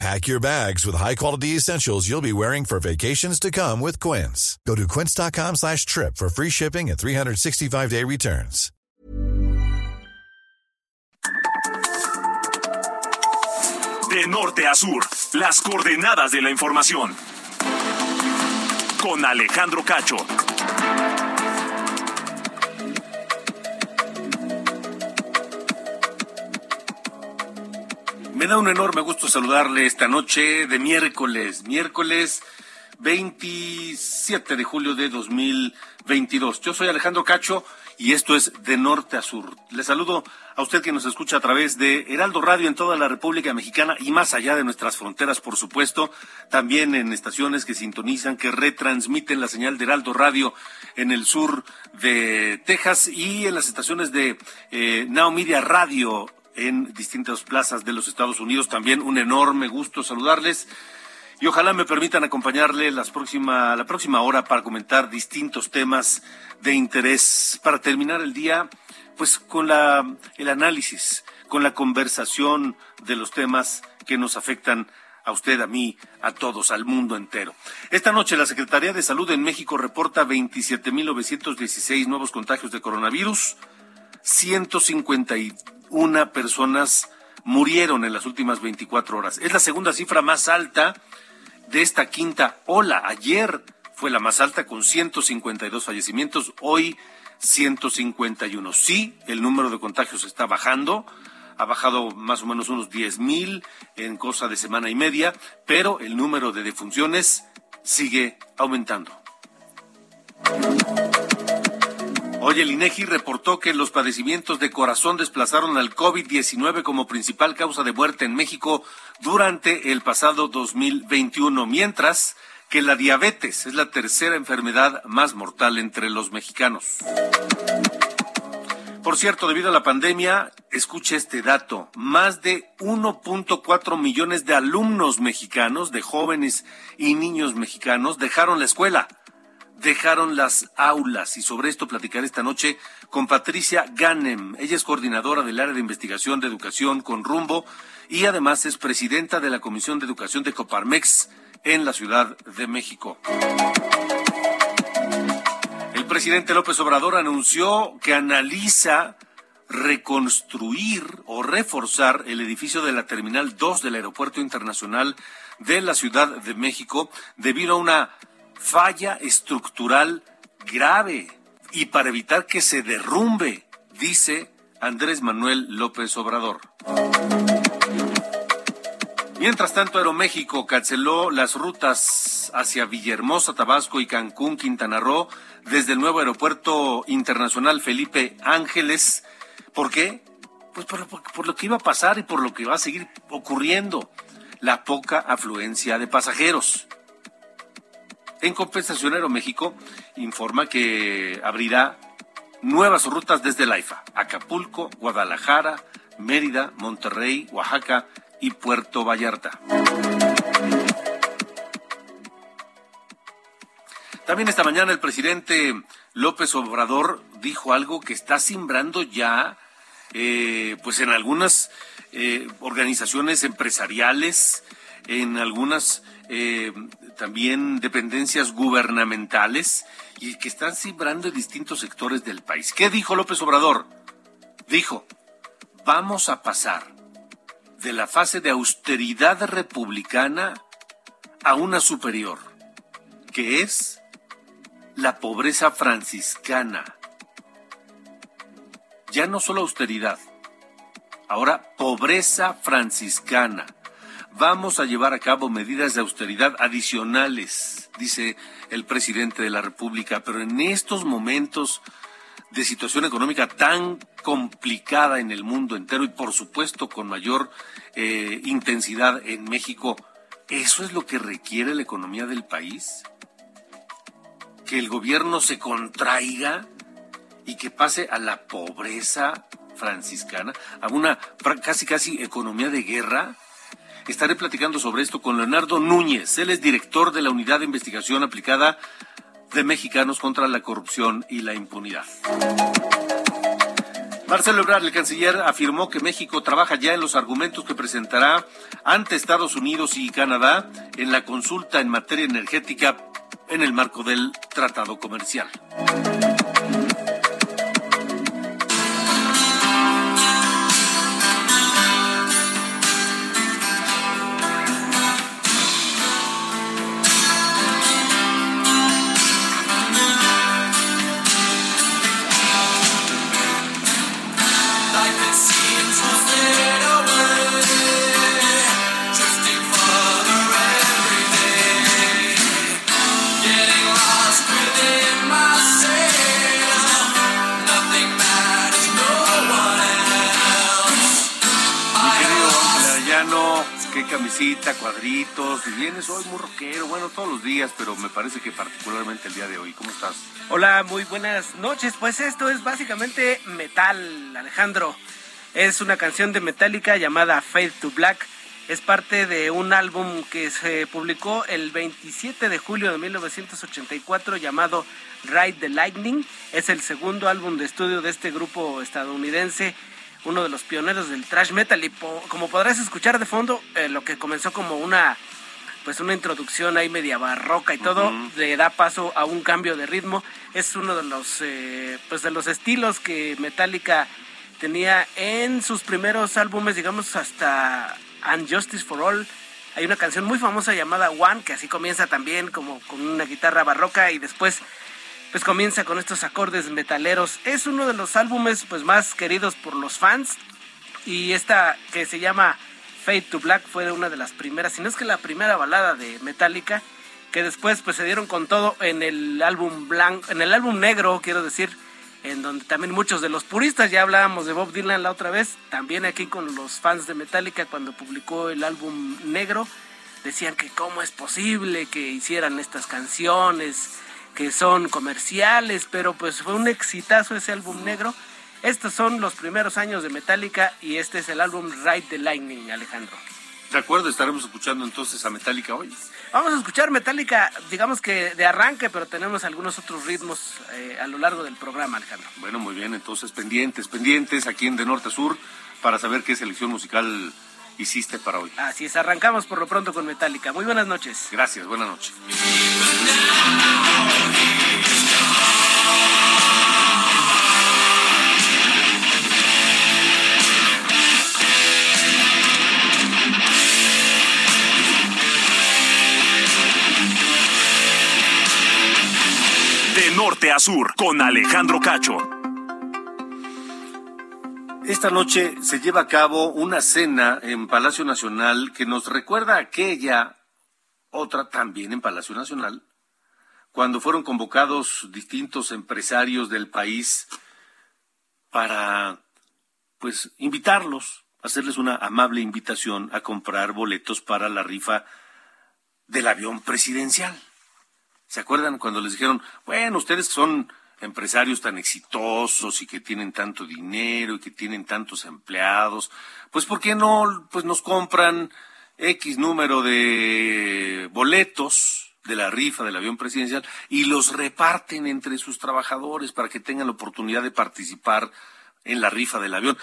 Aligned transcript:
Pack 0.00 0.26
your 0.26 0.40
bags 0.40 0.84
with 0.84 0.96
high-quality 0.96 1.48
essentials 1.56 2.08
you'll 2.08 2.20
be 2.20 2.32
wearing 2.32 2.64
for 2.64 2.80
vacations 2.80 3.38
to 3.40 3.50
come 3.50 3.80
with 3.80 4.00
Quince. 4.00 4.58
Go 4.66 4.74
to 4.74 4.88
quince.com 4.88 5.56
slash 5.56 5.86
trip 5.86 6.16
for 6.16 6.28
free 6.28 6.50
shipping 6.50 6.90
and 6.90 6.98
365-day 6.98 8.04
returns. 8.04 8.70
De 14.10 14.28
norte 14.28 14.66
a 14.66 14.74
sur, 14.74 15.02
las 15.32 15.60
coordenadas 15.60 16.30
de 16.30 16.40
la 16.40 16.50
información. 16.50 17.16
Con 19.00 19.24
Alejandro 19.24 19.84
Cacho. 19.84 20.16
Me 28.44 28.48
da 28.48 28.58
un 28.58 28.68
enorme 28.68 29.00
gusto 29.00 29.26
saludarle 29.26 29.86
esta 29.86 30.06
noche 30.06 30.66
de 30.66 30.78
miércoles, 30.78 31.64
miércoles 31.64 32.42
27 32.98 34.56
de 34.56 34.64
julio 34.64 34.94
de 34.94 35.08
2022. 35.08 36.60
Yo 36.60 36.74
soy 36.74 36.88
Alejandro 36.88 37.24
Cacho 37.24 37.64
y 37.96 38.12
esto 38.12 38.36
es 38.36 38.52
de 38.62 38.76
norte 38.76 39.16
a 39.16 39.22
sur. 39.22 39.56
Le 39.70 39.82
saludo 39.82 40.24
a 40.56 40.60
usted 40.60 40.82
que 40.82 40.92
nos 40.92 41.06
escucha 41.06 41.38
a 41.38 41.40
través 41.40 41.78
de 41.78 42.04
Heraldo 42.10 42.42
Radio 42.42 42.68
en 42.68 42.74
toda 42.74 42.98
la 42.98 43.08
República 43.08 43.54
Mexicana 43.54 43.96
y 43.98 44.12
más 44.12 44.34
allá 44.34 44.56
de 44.56 44.64
nuestras 44.64 44.98
fronteras, 44.98 45.40
por 45.40 45.56
supuesto, 45.56 46.10
también 46.50 46.94
en 46.94 47.14
estaciones 47.14 47.64
que 47.64 47.72
sintonizan, 47.72 48.36
que 48.36 48.50
retransmiten 48.50 49.40
la 49.40 49.48
señal 49.48 49.78
de 49.78 49.84
Heraldo 49.84 50.12
Radio 50.12 50.52
en 50.96 51.12
el 51.12 51.24
sur 51.24 51.64
de 51.94 52.60
Texas 52.66 53.08
y 53.08 53.46
en 53.46 53.54
las 53.54 53.68
estaciones 53.68 54.12
de 54.12 54.36
eh, 54.70 55.06
Media 55.08 55.62
Radio 55.62 56.26
en 56.54 56.92
distintas 56.94 57.42
plazas 57.42 57.84
de 57.84 57.92
los 57.92 58.08
Estados 58.08 58.40
Unidos. 58.40 58.68
También 58.68 59.02
un 59.02 59.18
enorme 59.18 59.68
gusto 59.68 60.02
saludarles 60.02 60.68
y 61.40 61.46
ojalá 61.46 61.72
me 61.72 61.84
permitan 61.84 62.24
acompañarle 62.24 62.90
las 62.90 63.10
próxima, 63.10 63.74
la 63.76 63.86
próxima 63.86 64.20
hora 64.20 64.44
para 64.44 64.62
comentar 64.62 65.10
distintos 65.10 65.70
temas 65.70 66.22
de 66.60 66.72
interés 66.72 67.60
para 67.62 67.80
terminar 67.80 68.20
el 68.20 68.32
día 68.32 68.68
pues 69.16 69.38
con 69.38 69.68
la, 69.68 70.16
el 70.36 70.48
análisis, 70.48 71.24
con 71.48 71.62
la 71.62 71.74
conversación 71.74 72.76
de 73.04 73.16
los 73.16 73.30
temas 73.30 73.82
que 74.06 74.18
nos 74.18 74.36
afectan 74.36 74.88
a 75.24 75.32
usted, 75.32 75.60
a 75.60 75.66
mí, 75.66 75.96
a 76.20 76.32
todos, 76.32 76.70
al 76.70 76.84
mundo 76.84 77.16
entero. 77.16 77.54
Esta 77.90 78.12
noche 78.12 78.36
la 78.36 78.46
Secretaría 78.46 78.92
de 78.92 79.02
Salud 79.02 79.30
en 79.30 79.42
México 79.42 79.76
reporta 79.78 80.24
27.916 80.24 82.06
nuevos 82.06 82.30
contagios 82.30 82.72
de 82.72 82.80
coronavirus, 82.80 83.56
151 84.24 86.32
personas 86.32 87.08
murieron 87.44 88.04
en 88.06 88.14
las 88.14 88.26
últimas 88.26 88.62
24 88.62 89.18
horas. 89.18 89.38
Es 89.38 89.52
la 89.52 89.60
segunda 89.60 89.92
cifra 89.92 90.22
más 90.22 90.48
alta 90.48 90.94
de 91.68 91.82
esta 91.82 92.06
quinta 92.06 92.56
ola. 92.64 93.02
Ayer 93.04 93.62
fue 93.94 94.10
la 94.10 94.18
más 94.18 94.40
alta 94.40 94.66
con 94.66 94.82
152 94.82 95.84
fallecimientos, 95.84 96.54
hoy 96.60 96.96
151. 97.38 98.72
Sí, 98.72 99.14
el 99.26 99.42
número 99.42 99.68
de 99.68 99.78
contagios 99.78 100.24
está 100.24 100.46
bajando, 100.46 101.04
ha 101.58 101.66
bajado 101.66 102.10
más 102.10 102.42
o 102.42 102.46
menos 102.46 102.70
unos 102.70 102.88
10 102.88 103.18
mil 103.18 103.62
en 103.96 104.16
cosa 104.16 104.48
de 104.48 104.56
semana 104.56 104.88
y 104.88 104.94
media, 104.94 105.34
pero 105.66 106.00
el 106.00 106.16
número 106.16 106.52
de 106.52 106.62
defunciones 106.62 107.44
sigue 107.82 108.38
aumentando. 108.56 109.12
Hoy 112.46 112.60
el 112.60 112.70
INEGI 112.70 113.06
reportó 113.06 113.58
que 113.58 113.72
los 113.72 113.90
padecimientos 113.90 114.60
de 114.60 114.70
corazón 114.70 115.16
desplazaron 115.16 115.78
al 115.78 115.94
COVID-19 115.94 116.82
como 116.82 117.06
principal 117.06 117.54
causa 117.54 117.84
de 117.84 117.92
muerte 117.92 118.26
en 118.26 118.34
México 118.34 118.84
durante 119.20 119.92
el 119.92 120.02
pasado 120.02 120.48
2021, 120.48 121.64
mientras 121.64 122.36
que 122.68 122.82
la 122.82 122.96
diabetes 122.96 123.64
es 123.64 123.72
la 123.72 123.90
tercera 123.90 124.36
enfermedad 124.36 125.02
más 125.06 125.34
mortal 125.34 125.78
entre 125.78 126.10
los 126.10 126.32
mexicanos. 126.32 126.98
Por 129.02 129.16
cierto, 129.16 129.48
debido 129.48 129.70
a 129.70 129.72
la 129.72 129.82
pandemia, 129.82 130.52
escuche 130.70 131.16
este 131.16 131.40
dato, 131.40 131.88
más 131.96 132.42
de 132.42 132.68
1.4 132.78 133.98
millones 133.98 134.44
de 134.44 134.54
alumnos 134.54 135.18
mexicanos, 135.18 135.92
de 135.92 136.02
jóvenes 136.02 136.66
y 136.98 137.14
niños 137.14 137.54
mexicanos, 137.54 138.18
dejaron 138.18 138.58
la 138.58 138.66
escuela 138.66 139.08
dejaron 139.78 140.36
las 140.36 140.70
aulas 140.76 141.36
y 141.36 141.42
sobre 141.42 141.68
esto 141.68 141.88
platicaré 141.88 142.26
esta 142.26 142.42
noche 142.42 142.78
con 143.10 143.26
Patricia 143.26 143.84
Ganem. 143.94 144.56
Ella 144.58 144.76
es 144.76 144.84
coordinadora 144.84 145.42
del 145.42 145.60
área 145.60 145.74
de 145.74 145.80
investigación 145.80 146.40
de 146.40 146.46
educación 146.46 147.00
con 147.00 147.24
rumbo 147.24 147.64
y 148.08 148.26
además 148.26 148.66
es 148.66 148.78
presidenta 148.78 149.40
de 149.40 149.50
la 149.50 149.60
Comisión 149.60 149.98
de 149.98 150.06
Educación 150.06 150.42
de 150.42 150.52
Coparmex 150.52 151.30
en 151.64 151.84
la 151.84 151.92
Ciudad 151.92 152.36
de 152.38 152.66
México. 152.66 153.18
El 155.94 156.06
presidente 156.06 156.54
López 156.54 156.78
Obrador 156.80 157.16
anunció 157.16 157.98
que 158.02 158.14
analiza 158.14 159.16
reconstruir 159.68 161.22
o 161.26 161.42
reforzar 161.42 162.24
el 162.26 162.40
edificio 162.40 162.82
de 162.82 162.92
la 162.92 163.06
Terminal 163.06 163.56
2 163.56 163.82
del 163.82 163.94
Aeropuerto 163.96 164.40
Internacional 164.40 165.16
de 165.58 165.80
la 165.80 165.94
Ciudad 165.94 166.28
de 166.28 166.54
México 166.54 167.10
debido 167.36 167.74
a 167.74 167.78
una 167.78 168.10
falla 168.64 169.18
estructural 169.20 170.22
grave 170.64 171.28
y 171.70 171.86
para 171.86 172.08
evitar 172.08 172.46
que 172.46 172.62
se 172.62 172.82
derrumbe, 172.82 173.66
dice 174.00 174.50
Andrés 174.80 175.20
Manuel 175.20 175.66
López 175.68 176.16
Obrador. 176.16 176.60
Mientras 179.38 179.74
tanto, 179.74 179.98
Aeroméxico 179.98 180.66
canceló 180.66 181.30
las 181.30 181.56
rutas 181.56 182.50
hacia 182.54 182.86
Villahermosa, 182.86 183.52
Tabasco 183.52 184.00
y 184.00 184.06
Cancún, 184.06 184.56
Quintana 184.56 184.98
Roo, 184.98 185.28
desde 185.64 185.92
el 185.92 186.00
nuevo 186.00 186.20
aeropuerto 186.20 187.04
internacional 187.06 187.82
Felipe 187.82 188.38
Ángeles. 188.42 189.24
¿Por 189.74 189.90
qué? 189.90 190.24
Pues 190.72 190.86
por, 190.86 191.06
por, 191.06 191.46
lo 191.46 191.54
que 191.54 191.66
iba 191.66 191.76
a 191.76 191.80
pasar 191.80 192.16
y 192.18 192.22
por 192.22 192.40
lo 192.40 192.54
que 192.54 192.64
va 192.64 192.76
a 192.76 192.78
seguir 192.78 193.08
ocurriendo, 193.28 194.10
la 194.60 194.84
poca 194.84 195.18
afluencia 195.18 195.98
de 195.98 196.06
pasajeros. 196.06 196.86
En 198.44 198.52
compensación, 198.52 199.14
Aeroméxico 199.14 199.74
informa 200.16 200.66
que 200.66 201.40
abrirá 201.42 201.96
nuevas 202.60 203.06
rutas 203.06 203.42
desde 203.42 203.64
la 203.64 203.78
IFA, 203.78 204.04
Acapulco, 204.14 204.90
Guadalajara, 205.00 205.82
Mérida, 206.18 206.70
Monterrey, 206.76 207.48
Oaxaca 207.52 208.06
y 208.42 208.50
Puerto 208.50 209.02
Vallarta. 209.02 209.58
También 214.26 214.48
esta 214.50 214.62
mañana 214.62 214.92
el 214.92 215.00
presidente 215.00 215.82
López 216.12 216.54
Obrador 216.54 217.22
dijo 217.40 217.72
algo 217.72 218.00
que 218.00 218.12
está 218.12 218.38
simbrando 218.38 219.02
ya, 219.02 219.56
eh, 220.12 220.76
pues 220.84 221.00
en 221.00 221.08
algunas 221.08 221.70
eh, 222.12 222.46
organizaciones 222.60 223.42
empresariales, 223.42 224.64
en 225.06 225.38
algunas 225.38 226.02
eh, 226.28 226.72
también 227.16 227.80
dependencias 227.80 228.52
gubernamentales 228.52 229.84
y 230.20 230.36
que 230.36 230.48
están 230.48 230.74
simbrando 230.74 231.28
en 231.28 231.34
distintos 231.34 231.80
sectores 231.80 232.24
del 232.24 232.42
país. 232.42 232.72
¿Qué 232.72 232.90
dijo 232.90 233.14
López 233.14 233.40
Obrador? 233.42 233.86
Dijo, 234.68 235.06
vamos 235.84 236.28
a 236.28 236.42
pasar 236.42 236.94
de 237.78 237.92
la 237.92 238.06
fase 238.06 238.40
de 238.40 238.50
austeridad 238.50 239.42
republicana 239.44 240.54
a 241.44 241.54
una 241.54 241.80
superior, 241.80 242.38
que 243.32 243.60
es 243.60 244.00
la 244.96 245.18
pobreza 245.18 245.70
franciscana. 245.70 246.84
Ya 249.12 249.26
no 249.26 249.40
solo 249.40 249.60
austeridad, 249.60 250.18
ahora 251.28 251.74
pobreza 251.76 252.54
franciscana 252.54 253.66
Vamos 254.36 254.80
a 254.80 254.84
llevar 254.84 255.14
a 255.14 255.20
cabo 255.20 255.48
medidas 255.48 255.94
de 255.94 256.00
austeridad 256.00 256.56
adicionales, 256.58 257.88
dice 257.98 258.36
el 258.70 258.84
presidente 258.84 259.42
de 259.42 259.50
la 259.50 259.62
República, 259.62 260.24
pero 260.24 260.40
en 260.40 260.60
estos 260.60 261.04
momentos 261.04 261.82
de 262.50 262.64
situación 262.64 263.04
económica 263.04 263.46
tan 263.46 263.98
complicada 264.24 265.20
en 265.20 265.30
el 265.30 265.44
mundo 265.44 265.76
entero 265.76 266.02
y 266.02 266.08
por 266.08 266.32
supuesto 266.32 266.88
con 266.88 267.06
mayor 267.06 267.50
eh, 267.94 268.40
intensidad 268.44 269.24
en 269.24 269.44
México, 269.44 269.96
¿eso 270.48 270.82
es 270.82 270.92
lo 270.92 271.06
que 271.06 271.18
requiere 271.18 271.74
la 271.74 271.82
economía 271.82 272.26
del 272.26 272.44
país? 272.44 273.04
¿Que 274.66 274.80
el 274.80 274.88
gobierno 274.88 275.40
se 275.40 275.60
contraiga 275.60 276.66
y 277.46 277.56
que 277.56 277.70
pase 277.70 278.08
a 278.10 278.18
la 278.18 278.46
pobreza 278.46 279.46
franciscana, 279.76 280.52
a 280.80 280.88
una 280.88 281.18
casi 281.62 281.86
casi 281.86 282.22
economía 282.22 282.70
de 282.70 282.82
guerra. 282.82 283.36
Estaré 284.06 284.36
platicando 284.36 284.78
sobre 284.78 285.02
esto 285.02 285.22
con 285.22 285.38
Leonardo 285.38 285.80
Núñez. 285.80 286.36
Él 286.38 286.50
es 286.50 286.60
director 286.60 287.10
de 287.12 287.22
la 287.22 287.30
Unidad 287.30 287.60
de 287.60 287.64
Investigación 287.64 288.22
Aplicada 288.22 288.78
de 289.54 289.64
Mexicanos 289.64 290.20
contra 290.20 290.46
la 290.46 290.60
Corrupción 290.60 291.24
y 291.30 291.40
la 291.40 291.54
Impunidad. 291.54 292.04
Marcelo 294.28 294.62
Ebrard, 294.62 294.84
el 294.84 294.92
canciller, 294.92 295.36
afirmó 295.36 295.88
que 295.88 296.00
México 296.00 296.42
trabaja 296.42 296.74
ya 296.74 296.92
en 296.92 297.00
los 297.00 297.14
argumentos 297.14 297.64
que 297.64 297.74
presentará 297.74 298.46
ante 298.84 299.16
Estados 299.16 299.56
Unidos 299.56 299.96
y 299.96 300.10
Canadá 300.10 300.70
en 300.98 301.10
la 301.10 301.24
consulta 301.24 301.80
en 301.80 301.88
materia 301.88 302.26
energética 302.26 302.96
en 303.48 303.62
el 303.62 303.72
marco 303.72 304.02
del 304.02 304.32
tratado 304.54 304.98
comercial. 304.98 305.48
Camisita, 344.10 344.74
cuadritos, 344.74 345.66
y 345.66 345.70
vienes 345.72 346.08
hoy 346.10 346.24
muy 346.26 346.38
rockero, 346.38 346.86
bueno, 346.86 347.08
todos 347.08 347.28
los 347.28 347.42
días, 347.42 347.70
pero 347.76 347.96
me 347.96 348.08
parece 348.08 348.40
que 348.40 348.50
particularmente 348.52 349.28
el 349.28 349.34
día 349.34 349.48
de 349.48 349.58
hoy. 349.58 349.72
¿Cómo 349.72 349.90
estás? 349.90 350.14
Hola, 350.50 350.84
muy 350.84 351.04
buenas 351.04 351.54
noches. 351.56 351.94
Pues 351.98 352.20
esto 352.20 352.48
es 352.48 352.62
básicamente 352.62 353.40
metal, 353.46 354.36
Alejandro. 354.36 354.94
Es 355.54 355.80
una 355.80 355.96
canción 355.96 356.32
de 356.32 356.40
Metallica 356.40 356.96
llamada 356.96 357.40
Fade 357.40 357.72
to 357.80 357.90
Black. 357.90 358.26
Es 358.68 358.80
parte 358.80 359.26
de 359.26 359.50
un 359.50 359.72
álbum 359.72 360.22
que 360.30 360.50
se 360.50 360.86
publicó 360.86 361.44
el 361.46 361.70
27 361.70 362.48
de 362.48 362.58
julio 362.58 362.92
de 362.92 362.98
1984 362.98 364.36
llamado 364.36 364.84
Ride 365.24 365.58
the 365.60 365.68
Lightning. 365.68 366.24
Es 366.52 366.68
el 366.68 366.80
segundo 366.80 367.28
álbum 367.28 367.58
de 367.58 367.66
estudio 367.66 368.02
de 368.02 368.10
este 368.10 368.30
grupo 368.30 368.80
estadounidense 368.80 369.74
uno 370.24 370.42
de 370.42 370.48
los 370.48 370.62
pioneros 370.62 371.10
del 371.10 371.24
thrash 371.24 371.52
metal 371.52 371.82
y 371.84 371.90
como 372.28 372.48
podrás 372.48 372.78
escuchar 372.78 373.18
de 373.18 373.26
fondo, 373.26 373.60
eh, 373.74 373.88
lo 373.88 374.04
que 374.04 374.18
comenzó 374.18 374.52
como 374.52 374.76
una 374.76 375.16
pues 375.84 376.00
una 376.00 376.14
introducción 376.14 376.78
ahí 376.78 376.88
media 376.88 377.18
barroca 377.18 377.74
y 377.74 377.78
todo 377.78 378.10
le 378.36 378.56
da 378.56 378.70
paso 378.70 379.12
a 379.16 379.26
un 379.26 379.42
cambio 379.42 379.76
de 379.76 379.84
ritmo. 379.84 380.24
Es 380.54 380.76
uno 380.76 380.96
de 380.96 381.02
los 381.02 381.42
eh, 381.42 381.98
pues 382.08 382.22
de 382.22 382.30
los 382.30 382.46
estilos 382.46 383.00
que 383.00 383.36
Metallica 383.38 384.08
tenía 384.60 385.06
en 385.16 385.62
sus 385.62 385.82
primeros 385.82 386.38
álbumes, 386.38 386.76
digamos 386.76 387.16
hasta 387.16 387.94
Unjustice 388.34 388.82
for 388.82 389.02
All. 389.02 389.26
Hay 389.76 389.84
una 389.84 389.96
canción 389.96 390.24
muy 390.24 390.38
famosa 390.38 390.72
llamada 390.72 391.10
One 391.10 391.42
que 391.42 391.52
así 391.52 391.68
comienza 391.68 392.06
también 392.06 392.50
como 392.50 392.80
con 392.86 393.06
una 393.06 393.26
guitarra 393.26 393.62
barroca 393.62 394.10
y 394.10 394.18
después 394.18 394.60
pues 395.34 395.42
comienza 395.42 395.84
con 395.84 395.98
estos 395.98 396.22
acordes 396.22 396.70
metaleros. 396.70 397.40
Es 397.44 397.66
uno 397.66 397.88
de 397.88 397.92
los 397.92 398.14
álbumes 398.14 398.64
pues 398.68 398.84
más 398.84 399.14
queridos 399.14 399.56
por 399.56 399.74
los 399.74 399.98
fans 399.98 400.36
y 401.06 401.32
esta 401.32 401.76
que 401.92 402.06
se 402.06 402.20
llama 402.20 402.56
Fade 403.04 403.22
to 403.22 403.40
Black 403.40 403.66
fue 403.66 403.90
una 403.90 404.08
de 404.08 404.16
las 404.16 404.30
primeras, 404.30 404.74
si 404.74 404.80
no 404.80 404.88
es 404.88 404.94
que 404.94 405.04
la 405.04 405.16
primera 405.16 405.56
balada 405.56 405.94
de 405.94 406.20
Metallica 406.20 406.82
que 407.32 407.42
después 407.42 407.82
pues 407.82 407.96
se 407.96 408.04
dieron 408.04 408.28
con 408.28 408.46
todo 408.46 408.76
en 408.78 409.02
el 409.02 409.42
álbum 409.42 409.88
blanco, 409.88 410.30
en 410.30 410.40
el 410.40 410.54
álbum 410.54 410.78
negro, 410.78 411.20
quiero 411.20 411.42
decir, 411.42 411.76
en 412.22 412.40
donde 412.42 412.64
también 412.64 412.92
muchos 412.92 413.20
de 413.20 413.28
los 413.28 413.42
puristas, 413.42 413.90
ya 413.90 414.02
hablábamos 414.02 414.46
de 414.46 414.52
Bob 414.52 414.72
Dylan 414.72 415.02
la 415.02 415.10
otra 415.10 415.32
vez, 415.32 415.56
también 415.68 416.04
aquí 416.04 416.28
con 416.28 416.54
los 416.54 416.78
fans 416.78 417.08
de 417.08 417.14
Metallica 417.14 417.66
cuando 417.66 417.90
publicó 417.90 418.50
el 418.50 418.62
álbum 418.62 419.16
negro, 419.24 419.66
decían 420.22 420.54
que 420.54 420.68
cómo 420.68 421.02
es 421.02 421.10
posible 421.10 421.86
que 421.86 421.98
hicieran 421.98 422.60
estas 422.60 422.86
canciones 422.86 423.98
que 424.34 424.50
son 424.50 424.88
comerciales, 424.88 425.86
pero 425.90 426.14
pues 426.14 426.42
fue 426.42 426.54
un 426.54 426.68
exitazo 426.68 427.36
ese 427.36 427.52
álbum 427.52 427.84
negro. 427.84 428.14
Estos 428.62 428.94
son 428.94 429.20
los 429.20 429.34
primeros 429.34 429.76
años 429.76 430.02
de 430.02 430.08
Metallica 430.08 430.72
y 430.80 430.96
este 430.96 431.18
es 431.18 431.28
el 431.28 431.40
álbum 431.40 431.70
Ride 431.84 432.06
the 432.08 432.18
Lightning, 432.18 432.70
Alejandro. 432.70 433.16
De 433.70 433.78
acuerdo, 433.78 434.08
estaremos 434.08 434.44
escuchando 434.44 434.84
entonces 434.84 435.24
a 435.26 435.30
Metallica 435.30 435.74
hoy. 435.74 435.92
Vamos 436.32 436.52
a 436.52 436.58
escuchar 436.58 436.90
Metallica, 436.90 437.50
digamos 437.70 438.00
que 438.00 438.34
de 438.34 438.46
arranque, 438.46 438.88
pero 438.88 439.06
tenemos 439.06 439.44
algunos 439.44 439.78
otros 439.78 440.06
ritmos 440.06 440.54
eh, 440.72 440.96
a 441.00 441.06
lo 441.06 441.18
largo 441.18 441.42
del 441.42 441.56
programa, 441.56 441.96
Alejandro. 441.96 442.28
Bueno, 442.36 442.58
muy 442.58 442.74
bien, 442.74 442.94
entonces 442.94 443.32
pendientes, 443.32 443.88
pendientes 443.88 444.46
aquí 444.46 444.66
en 444.66 444.76
De 444.76 444.86
Norte 444.86 445.08
a 445.08 445.10
Sur 445.10 445.36
para 445.82 445.98
saber 445.98 446.22
qué 446.22 446.36
selección 446.36 446.70
musical 446.70 447.32
hiciste 447.78 448.18
para 448.18 448.38
hoy. 448.38 448.50
Así 448.56 448.84
es, 448.86 448.96
arrancamos 448.96 449.46
por 449.46 449.58
lo 449.58 449.66
pronto 449.66 449.92
con 449.92 450.06
Metallica. 450.06 450.52
Muy 450.52 450.64
buenas 450.64 450.86
noches. 450.86 451.28
Gracias, 451.30 451.66
buenas 451.66 451.88
noches. 451.88 452.12
De 469.94 470.10
norte 470.16 470.50
a 470.50 470.58
sur, 470.58 470.92
con 470.96 471.20
Alejandro 471.20 471.80
Cacho. 471.80 472.43
Esta 474.86 475.08
noche 475.08 475.54
se 475.62 475.80
lleva 475.80 476.02
a 476.02 476.06
cabo 476.08 476.52
una 476.52 476.82
cena 476.82 477.38
en 477.42 477.68
Palacio 477.68 478.04
Nacional 478.04 478.70
que 478.74 478.84
nos 478.84 479.06
recuerda 479.06 479.56
aquella 479.56 480.36
otra 481.08 481.48
también 481.48 481.94
en 481.94 482.02
Palacio 482.02 482.34
Nacional, 482.34 482.82
cuando 483.72 483.98
fueron 483.98 484.22
convocados 484.22 485.08
distintos 485.10 485.72
empresarios 485.72 486.50
del 486.50 486.68
país 486.68 487.28
para 488.50 489.20
pues 490.00 490.32
invitarlos, 490.36 491.24
hacerles 491.42 491.78
una 491.78 491.96
amable 491.96 492.42
invitación 492.42 493.08
a 493.14 493.22
comprar 493.22 493.72
boletos 493.72 494.20
para 494.20 494.50
la 494.50 494.62
rifa 494.62 495.06
del 496.08 496.28
avión 496.28 496.60
presidencial. 496.60 497.34
¿Se 498.26 498.40
acuerdan 498.40 498.76
cuando 498.76 499.00
les 499.00 499.12
dijeron, 499.12 499.40
bueno, 499.64 499.96
ustedes 499.96 500.28
son 500.28 500.70
empresarios 501.04 501.60
tan 501.60 501.78
exitosos 501.78 502.82
y 502.82 502.86
que 502.86 503.00
tienen 503.00 503.32
tanto 503.32 503.66
dinero 503.66 504.34
y 504.34 504.40
que 504.40 504.50
tienen 504.50 504.84
tantos 504.84 505.24
empleados, 505.24 506.10
pues 506.50 506.66
¿por 506.66 506.80
qué 506.80 506.94
no 506.94 507.48
pues 507.50 507.64
nos 507.64 507.82
compran 507.82 508.50
X 508.98 509.38
número 509.38 509.82
de 509.82 511.08
boletos 511.12 512.14
de 512.24 512.36
la 512.36 512.50
rifa 512.50 512.84
del 512.84 512.96
avión 512.96 513.16
presidencial 513.16 513.64
y 513.88 514.04
los 514.04 514.32
reparten 514.32 515.06
entre 515.06 515.38
sus 515.38 515.58
trabajadores 515.58 516.32
para 516.32 516.48
que 516.48 516.60
tengan 516.60 516.86
la 516.86 516.92
oportunidad 516.92 517.42
de 517.42 517.50
participar 517.50 518.30
en 518.84 519.00
la 519.00 519.10
rifa 519.10 519.38
del 519.40 519.54
avión? 519.54 519.78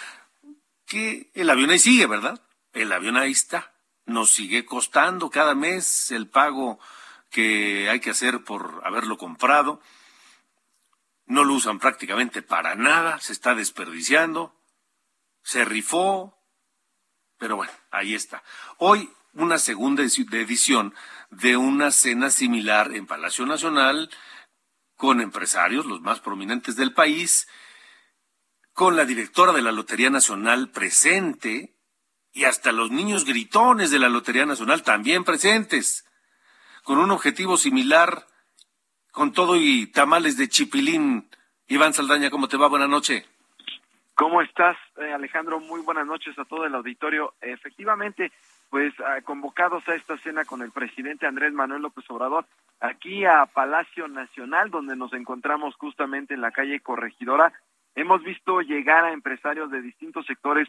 Que 0.86 1.30
el 1.34 1.50
avión 1.50 1.70
ahí 1.70 1.80
sigue, 1.80 2.08
¿verdad? 2.08 2.42
El 2.74 2.92
avión 2.92 3.18
ahí 3.18 3.32
está. 3.32 3.74
Nos 4.06 4.32
sigue 4.32 4.66
costando 4.66 5.30
cada 5.30 5.56
mes 5.56 6.12
el 6.12 6.28
pago 6.28 6.80
que 7.30 7.90
hay 7.90 8.00
que 8.00 8.10
hacer 8.10 8.44
por 8.44 8.82
haberlo 8.84 9.18
comprado 9.18 9.82
no 11.32 11.46
lo 11.46 11.54
usan 11.54 11.80
prácticamente 11.80 12.42
para 12.42 12.76
nada, 12.76 13.18
se 13.22 13.32
está 13.32 13.56
desperdiciando, 13.56 14.54
se 15.42 15.64
rifó, 15.64 16.38
pero 17.38 17.56
bueno, 17.56 17.72
ahí 17.90 18.14
está. 18.14 18.44
Hoy 18.78 19.10
una 19.34 19.58
segunda 19.58 20.04
edición 20.04 20.94
de 21.30 21.56
una 21.56 21.92
cena 21.92 22.32
similar 22.32 22.94
en 22.94 23.08
Palacio 23.08 23.46
Nacional 23.46 24.10
con 24.98 25.22
empresarios, 25.22 25.86
los 25.86 26.02
más 26.02 26.20
prominentes 26.20 26.76
del 26.76 26.94
país, 26.94 27.48
con 28.74 28.98
la 28.98 29.06
directora 29.06 29.54
de 29.54 29.62
la 29.62 29.72
Lotería 29.72 30.10
Nacional 30.10 30.70
presente 30.70 31.78
y 32.34 32.44
hasta 32.44 32.74
los 32.74 32.92
niños 32.92 33.24
gritones 33.24 33.90
de 33.90 34.00
la 34.00 34.10
Lotería 34.10 34.46
Nacional 34.46 34.84
también 34.84 35.24
presentes, 35.24 36.04
con 36.84 36.98
un 36.98 37.10
objetivo 37.10 37.56
similar 37.56 38.28
con 39.12 39.34
todo 39.34 39.56
y 39.58 39.88
tamales 39.88 40.38
de 40.38 40.48
chipilín. 40.48 41.30
Iván 41.68 41.94
Saldaña, 41.94 42.30
¿cómo 42.30 42.48
te 42.48 42.58
va? 42.58 42.68
Buenas 42.68 42.89
noches. 42.89 43.27
¿Cómo 44.15 44.41
estás, 44.41 44.77
eh, 44.98 45.13
Alejandro? 45.13 45.60
Muy 45.60 45.82
buenas 45.82 46.06
noches 46.06 46.38
a 46.38 46.46
todo 46.46 46.65
el 46.65 46.75
auditorio. 46.75 47.34
Efectivamente, 47.41 48.32
pues 48.70 48.94
ah, 49.00 49.22
convocados 49.24 49.88
a 49.88 49.96
esta 49.96 50.18
cena 50.18 50.46
con 50.46 50.62
el 50.62 50.72
presidente 50.72 51.25
Andrés 51.25 51.53
Manuel 51.53 51.82
López 51.82 52.06
Obrador, 52.10 52.46
aquí 52.80 53.25
a 53.25 53.46
Palacio 53.46 54.08
Nacional, 54.08 54.70
donde 54.70 54.96
nos 54.96 55.13
encontramos 55.13 55.75
justamente 55.75 56.34
en 56.34 56.41
la 56.41 56.51
calle 56.51 56.80
Corregidora. 56.82 57.51
Hemos 57.96 58.24
visto 58.24 58.62
llegar 58.62 59.06
a 59.06 59.13
empresarios 59.13 59.72
de 59.72 59.82
distintos 59.82 60.25
sectores 60.25 60.68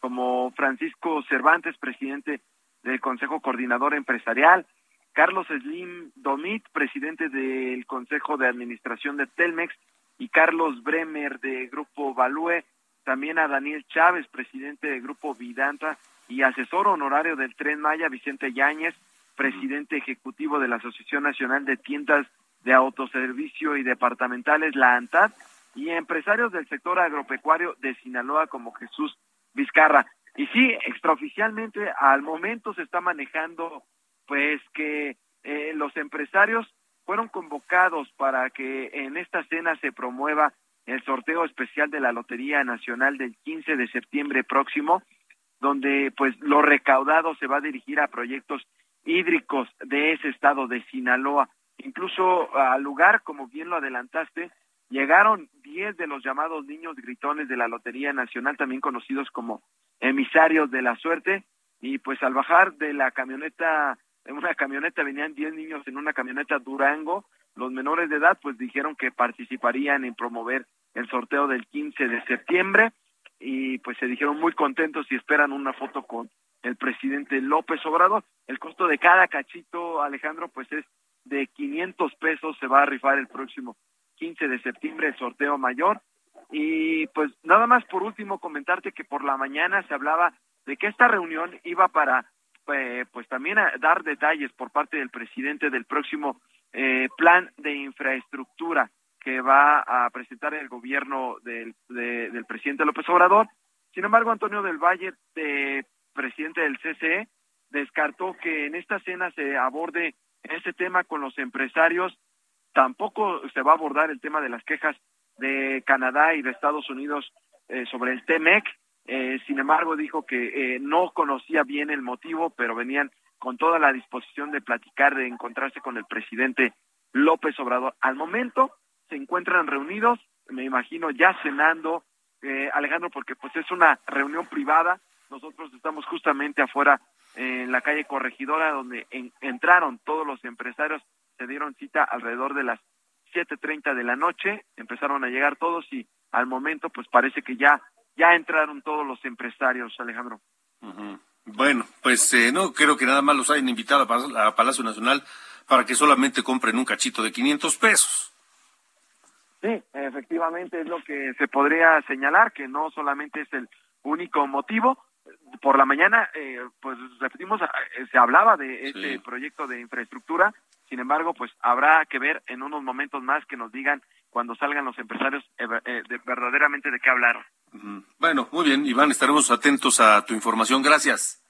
como 0.00 0.50
Francisco 0.52 1.22
Cervantes, 1.28 1.76
presidente 1.78 2.40
del 2.82 3.00
Consejo 3.00 3.40
Coordinador 3.40 3.94
Empresarial, 3.94 4.66
Carlos 5.12 5.46
Slim 5.46 6.12
Domit, 6.14 6.64
presidente 6.72 7.28
del 7.28 7.84
Consejo 7.86 8.36
de 8.36 8.48
Administración 8.48 9.16
de 9.16 9.26
Telmex, 9.26 9.74
y 10.18 10.28
Carlos 10.28 10.82
Bremer 10.82 11.40
de 11.40 11.66
Grupo 11.68 12.14
Value, 12.14 12.62
también 13.04 13.38
a 13.38 13.48
Daniel 13.48 13.84
Chávez, 13.88 14.26
presidente 14.28 14.88
del 14.88 15.00
Grupo 15.00 15.34
Vidanta 15.34 15.98
y 16.28 16.42
asesor 16.42 16.86
honorario 16.88 17.36
del 17.36 17.56
Tren 17.56 17.80
Maya, 17.80 18.08
Vicente 18.08 18.52
Yáñez, 18.52 18.94
presidente 19.34 19.96
ejecutivo 19.96 20.58
de 20.58 20.68
la 20.68 20.76
Asociación 20.76 21.22
Nacional 21.22 21.64
de 21.64 21.78
Tiendas 21.78 22.26
de 22.62 22.74
Autoservicio 22.74 23.76
y 23.76 23.82
Departamentales, 23.82 24.76
la 24.76 24.96
ANTAD, 24.96 25.32
y 25.74 25.88
empresarios 25.88 26.52
del 26.52 26.68
sector 26.68 26.98
agropecuario 26.98 27.74
de 27.80 27.94
Sinaloa 27.96 28.46
como 28.48 28.72
Jesús 28.72 29.16
Vizcarra. 29.54 30.06
Y 30.36 30.46
sí, 30.48 30.76
extraoficialmente 30.86 31.90
al 31.98 32.22
momento 32.22 32.74
se 32.74 32.82
está 32.82 33.00
manejando 33.00 33.82
pues 34.30 34.62
que 34.74 35.16
eh, 35.42 35.72
los 35.74 35.96
empresarios 35.96 36.64
fueron 37.04 37.26
convocados 37.26 38.08
para 38.12 38.48
que 38.50 38.88
en 38.92 39.16
esta 39.16 39.42
cena 39.48 39.74
se 39.80 39.90
promueva 39.90 40.52
el 40.86 41.02
sorteo 41.02 41.44
especial 41.44 41.90
de 41.90 41.98
la 41.98 42.12
Lotería 42.12 42.62
Nacional 42.62 43.18
del 43.18 43.34
15 43.42 43.74
de 43.74 43.88
septiembre 43.88 44.44
próximo, 44.44 45.02
donde 45.58 46.12
pues 46.16 46.38
lo 46.38 46.62
recaudado 46.62 47.34
se 47.40 47.48
va 47.48 47.56
a 47.56 47.60
dirigir 47.60 47.98
a 47.98 48.06
proyectos 48.06 48.62
hídricos 49.04 49.68
de 49.80 50.12
ese 50.12 50.28
estado 50.28 50.68
de 50.68 50.84
Sinaloa. 50.84 51.48
Incluso 51.78 52.56
al 52.56 52.84
lugar, 52.84 53.22
como 53.22 53.48
bien 53.48 53.68
lo 53.68 53.78
adelantaste, 53.78 54.52
llegaron 54.90 55.48
10 55.64 55.96
de 55.96 56.06
los 56.06 56.22
llamados 56.22 56.64
niños 56.66 56.94
gritones 56.94 57.48
de 57.48 57.56
la 57.56 57.66
Lotería 57.66 58.12
Nacional, 58.12 58.56
también 58.56 58.80
conocidos 58.80 59.28
como 59.32 59.60
emisarios 59.98 60.70
de 60.70 60.82
la 60.82 60.94
suerte, 60.94 61.42
y 61.80 61.98
pues 61.98 62.22
al 62.22 62.34
bajar 62.34 62.74
de 62.74 62.92
la 62.92 63.10
camioneta, 63.10 63.98
en 64.30 64.36
una 64.36 64.54
camioneta 64.54 65.02
venían 65.02 65.34
10 65.34 65.54
niños 65.54 65.82
en 65.88 65.96
una 65.96 66.12
camioneta 66.12 66.60
Durango, 66.60 67.24
los 67.56 67.72
menores 67.72 68.08
de 68.08 68.16
edad 68.16 68.38
pues 68.40 68.56
dijeron 68.56 68.94
que 68.94 69.10
participarían 69.10 70.04
en 70.04 70.14
promover 70.14 70.66
el 70.94 71.08
sorteo 71.08 71.48
del 71.48 71.66
15 71.66 72.06
de 72.06 72.22
septiembre 72.26 72.92
y 73.40 73.78
pues 73.78 73.98
se 73.98 74.06
dijeron 74.06 74.38
muy 74.38 74.52
contentos 74.52 75.06
y 75.10 75.16
esperan 75.16 75.50
una 75.50 75.72
foto 75.72 76.04
con 76.04 76.30
el 76.62 76.76
presidente 76.76 77.40
López 77.40 77.84
Obrador. 77.84 78.22
El 78.46 78.60
costo 78.60 78.86
de 78.86 78.98
cada 78.98 79.26
cachito, 79.26 80.00
Alejandro, 80.00 80.46
pues 80.46 80.70
es 80.70 80.84
de 81.24 81.48
500 81.48 82.14
pesos, 82.14 82.56
se 82.60 82.68
va 82.68 82.82
a 82.82 82.86
rifar 82.86 83.18
el 83.18 83.26
próximo 83.26 83.76
15 84.16 84.46
de 84.46 84.62
septiembre 84.62 85.08
el 85.08 85.16
sorteo 85.16 85.58
mayor. 85.58 86.02
Y 86.52 87.08
pues 87.08 87.32
nada 87.42 87.66
más 87.66 87.84
por 87.86 88.04
último 88.04 88.38
comentarte 88.38 88.92
que 88.92 89.04
por 89.04 89.24
la 89.24 89.36
mañana 89.36 89.82
se 89.88 89.94
hablaba 89.94 90.32
de 90.66 90.76
que 90.76 90.86
esta 90.86 91.08
reunión 91.08 91.58
iba 91.64 91.88
para 91.88 92.30
eh, 92.72 93.04
pues 93.10 93.28
también 93.28 93.58
dar 93.80 94.02
detalles 94.02 94.52
por 94.52 94.70
parte 94.70 94.98
del 94.98 95.10
presidente 95.10 95.70
del 95.70 95.84
próximo 95.84 96.40
eh, 96.72 97.08
plan 97.16 97.50
de 97.56 97.74
infraestructura 97.74 98.90
que 99.20 99.40
va 99.40 99.80
a 99.80 100.08
presentar 100.10 100.54
el 100.54 100.68
gobierno 100.68 101.36
del, 101.42 101.74
del 101.88 102.44
presidente 102.46 102.84
López 102.84 103.08
Obrador. 103.08 103.48
Sin 103.92 104.04
embargo, 104.04 104.30
Antonio 104.30 104.62
del 104.62 104.78
Valle, 104.78 105.12
de, 105.34 105.84
presidente 106.14 106.62
del 106.62 106.78
CCE, 106.78 107.28
descartó 107.70 108.34
que 108.34 108.66
en 108.66 108.74
esta 108.74 108.98
cena 109.00 109.30
se 109.32 109.56
aborde 109.56 110.14
ese 110.42 110.72
tema 110.72 111.04
con 111.04 111.20
los 111.20 111.36
empresarios. 111.38 112.16
Tampoco 112.72 113.42
se 113.50 113.62
va 113.62 113.72
a 113.72 113.74
abordar 113.74 114.10
el 114.10 114.20
tema 114.20 114.40
de 114.40 114.48
las 114.48 114.64
quejas 114.64 114.96
de 115.38 115.82
Canadá 115.86 116.34
y 116.34 116.42
de 116.42 116.50
Estados 116.50 116.88
Unidos 116.90 117.32
eh, 117.68 117.84
sobre 117.90 118.12
el 118.12 118.24
TEMEC. 118.24 118.64
Eh, 119.06 119.38
sin 119.46 119.58
embargo, 119.58 119.96
dijo 119.96 120.24
que 120.24 120.74
eh, 120.74 120.78
no 120.80 121.10
conocía 121.12 121.62
bien 121.62 121.90
el 121.90 122.02
motivo, 122.02 122.50
pero 122.50 122.74
venían 122.74 123.10
con 123.38 123.56
toda 123.56 123.78
la 123.78 123.92
disposición 123.92 124.50
de 124.50 124.60
platicar, 124.60 125.14
de 125.14 125.26
encontrarse 125.26 125.80
con 125.80 125.96
el 125.96 126.04
presidente 126.04 126.74
López 127.12 127.58
Obrador. 127.58 127.94
Al 128.00 128.14
momento 128.14 128.72
se 129.08 129.16
encuentran 129.16 129.66
reunidos, 129.66 130.20
me 130.48 130.64
imagino 130.64 131.10
ya 131.10 131.36
cenando, 131.42 132.04
eh, 132.42 132.70
Alejandro, 132.72 133.10
porque 133.10 133.34
pues 133.34 133.54
es 133.56 133.70
una 133.70 133.98
reunión 134.06 134.46
privada. 134.46 135.00
Nosotros 135.30 135.72
estamos 135.74 136.04
justamente 136.06 136.62
afuera 136.62 137.00
en 137.36 137.70
la 137.70 137.80
calle 137.80 138.04
Corregidora, 138.04 138.72
donde 138.72 139.06
entraron 139.40 140.00
todos 140.04 140.26
los 140.26 140.44
empresarios, 140.44 141.00
se 141.38 141.46
dieron 141.46 141.74
cita 141.74 142.02
alrededor 142.02 142.54
de 142.54 142.64
las 142.64 142.80
7.30 143.32 143.94
de 143.94 144.04
la 144.04 144.16
noche, 144.16 144.64
empezaron 144.76 145.24
a 145.24 145.28
llegar 145.28 145.56
todos 145.56 145.86
y 145.92 146.06
al 146.32 146.46
momento 146.46 146.90
pues 146.90 147.06
parece 147.08 147.42
que 147.42 147.56
ya, 147.56 147.80
ya 148.20 148.34
entraron 148.34 148.82
todos 148.82 149.06
los 149.06 149.24
empresarios, 149.24 149.94
Alejandro. 149.98 150.40
Bueno, 151.46 151.86
pues 152.02 152.32
eh, 152.34 152.52
no 152.52 152.72
creo 152.72 152.96
que 152.96 153.06
nada 153.06 153.22
más 153.22 153.34
los 153.34 153.50
hayan 153.50 153.68
invitado 153.68 154.02
a 154.02 154.54
Palacio 154.54 154.84
Nacional 154.84 155.24
para 155.66 155.86
que 155.86 155.94
solamente 155.94 156.42
compren 156.42 156.76
un 156.76 156.84
cachito 156.84 157.22
de 157.22 157.32
500 157.32 157.76
pesos. 157.78 158.32
Sí, 159.62 159.82
efectivamente 159.94 160.80
es 160.80 160.86
lo 160.86 161.02
que 161.02 161.32
se 161.38 161.48
podría 161.48 162.00
señalar, 162.02 162.52
que 162.52 162.68
no 162.68 162.90
solamente 162.90 163.40
es 163.40 163.52
el 163.52 163.68
único 164.02 164.46
motivo. 164.46 165.02
Por 165.62 165.78
la 165.78 165.84
mañana, 165.86 166.28
eh, 166.34 166.60
pues 166.80 166.98
repetimos, 167.20 167.60
eh, 167.62 167.66
se 168.10 168.18
hablaba 168.18 168.56
de 168.56 168.88
este 168.88 169.20
proyecto 169.20 169.66
de 169.66 169.80
infraestructura, 169.80 170.52
sin 170.88 170.98
embargo, 170.98 171.34
pues 171.34 171.52
habrá 171.60 172.04
que 172.06 172.18
ver 172.18 172.42
en 172.48 172.62
unos 172.62 172.82
momentos 172.82 173.22
más 173.22 173.44
que 173.46 173.56
nos 173.56 173.70
digan 173.70 174.02
cuando 174.28 174.54
salgan 174.56 174.84
los 174.84 174.98
empresarios 174.98 175.44
verdaderamente 176.24 176.90
de 176.90 177.00
qué 177.00 177.10
hablar. 177.10 177.44
Bueno, 178.18 178.48
muy 178.52 178.64
bien, 178.64 178.86
Iván, 178.86 179.10
estaremos 179.10 179.50
atentos 179.50 180.00
a 180.00 180.24
tu 180.24 180.34
información. 180.34 180.82
Gracias. 180.82 181.42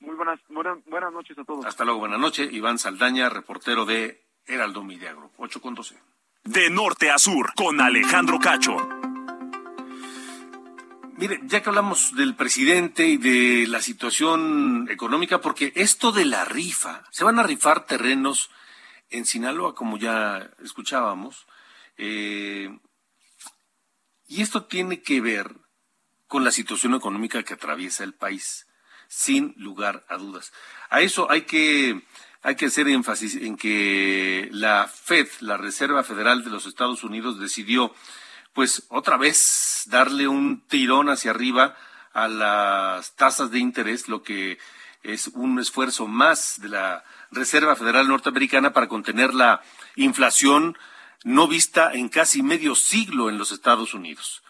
Muy 0.00 0.14
buenas, 0.16 0.40
buenas, 0.48 1.12
noches 1.12 1.38
a 1.38 1.44
todos. 1.44 1.64
Hasta 1.64 1.84
luego, 1.84 2.00
buenas 2.00 2.18
noches. 2.18 2.52
Iván 2.52 2.78
Saldaña, 2.78 3.28
reportero 3.28 3.84
de 3.84 4.24
Heraldo 4.46 4.82
Media 4.82 5.12
Group, 5.12 5.32
8 5.36 5.60
con 5.60 5.74
12. 5.74 5.96
De 6.44 6.70
norte 6.70 7.10
a 7.10 7.18
sur, 7.18 7.54
con 7.54 7.80
Alejandro 7.80 8.38
Cacho. 8.40 8.76
Mire, 11.16 11.40
ya 11.44 11.62
que 11.62 11.68
hablamos 11.68 12.16
del 12.16 12.34
presidente 12.34 13.06
y 13.06 13.16
de 13.16 13.68
la 13.68 13.80
situación 13.80 14.88
económica, 14.90 15.40
porque 15.40 15.72
esto 15.76 16.10
de 16.10 16.24
la 16.24 16.44
rifa, 16.44 17.04
se 17.10 17.22
van 17.22 17.38
a 17.38 17.44
rifar 17.44 17.86
terrenos 17.86 18.50
en 19.08 19.24
Sinaloa, 19.24 19.74
como 19.74 19.98
ya 19.98 20.50
escuchábamos, 20.64 21.46
eh, 21.96 22.76
y 24.26 24.42
esto 24.42 24.64
tiene 24.64 25.02
que 25.02 25.20
ver 25.20 25.61
con 26.32 26.44
la 26.44 26.50
situación 26.50 26.94
económica 26.94 27.42
que 27.42 27.52
atraviesa 27.52 28.04
el 28.04 28.14
país 28.14 28.66
sin 29.06 29.52
lugar 29.58 30.02
a 30.08 30.16
dudas. 30.16 30.50
A 30.88 31.02
eso 31.02 31.30
hay 31.30 31.42
que, 31.42 32.06
hay 32.42 32.54
que 32.54 32.64
hacer 32.64 32.88
énfasis 32.88 33.34
en 33.34 33.58
que 33.58 34.48
la 34.50 34.88
Fed, 34.88 35.28
la 35.40 35.58
Reserva 35.58 36.02
Federal 36.02 36.42
de 36.42 36.48
los 36.48 36.64
Estados 36.64 37.04
Unidos, 37.04 37.38
decidió, 37.38 37.94
pues, 38.54 38.86
otra 38.88 39.18
vez 39.18 39.82
darle 39.88 40.26
un 40.26 40.62
tirón 40.62 41.10
hacia 41.10 41.32
arriba 41.32 41.76
a 42.14 42.28
las 42.28 43.14
tasas 43.14 43.50
de 43.50 43.58
interés, 43.58 44.08
lo 44.08 44.22
que 44.22 44.56
es 45.02 45.26
un 45.34 45.58
esfuerzo 45.58 46.06
más 46.06 46.62
de 46.62 46.70
la 46.70 47.04
Reserva 47.30 47.76
Federal 47.76 48.08
Norteamericana 48.08 48.72
para 48.72 48.88
contener 48.88 49.34
la 49.34 49.60
inflación 49.96 50.78
no 51.24 51.46
vista 51.46 51.92
en 51.92 52.08
casi 52.08 52.42
medio 52.42 52.74
siglo 52.74 53.28
en 53.28 53.36
los 53.36 53.52
Estados 53.52 53.92
Unidos. 53.92 54.41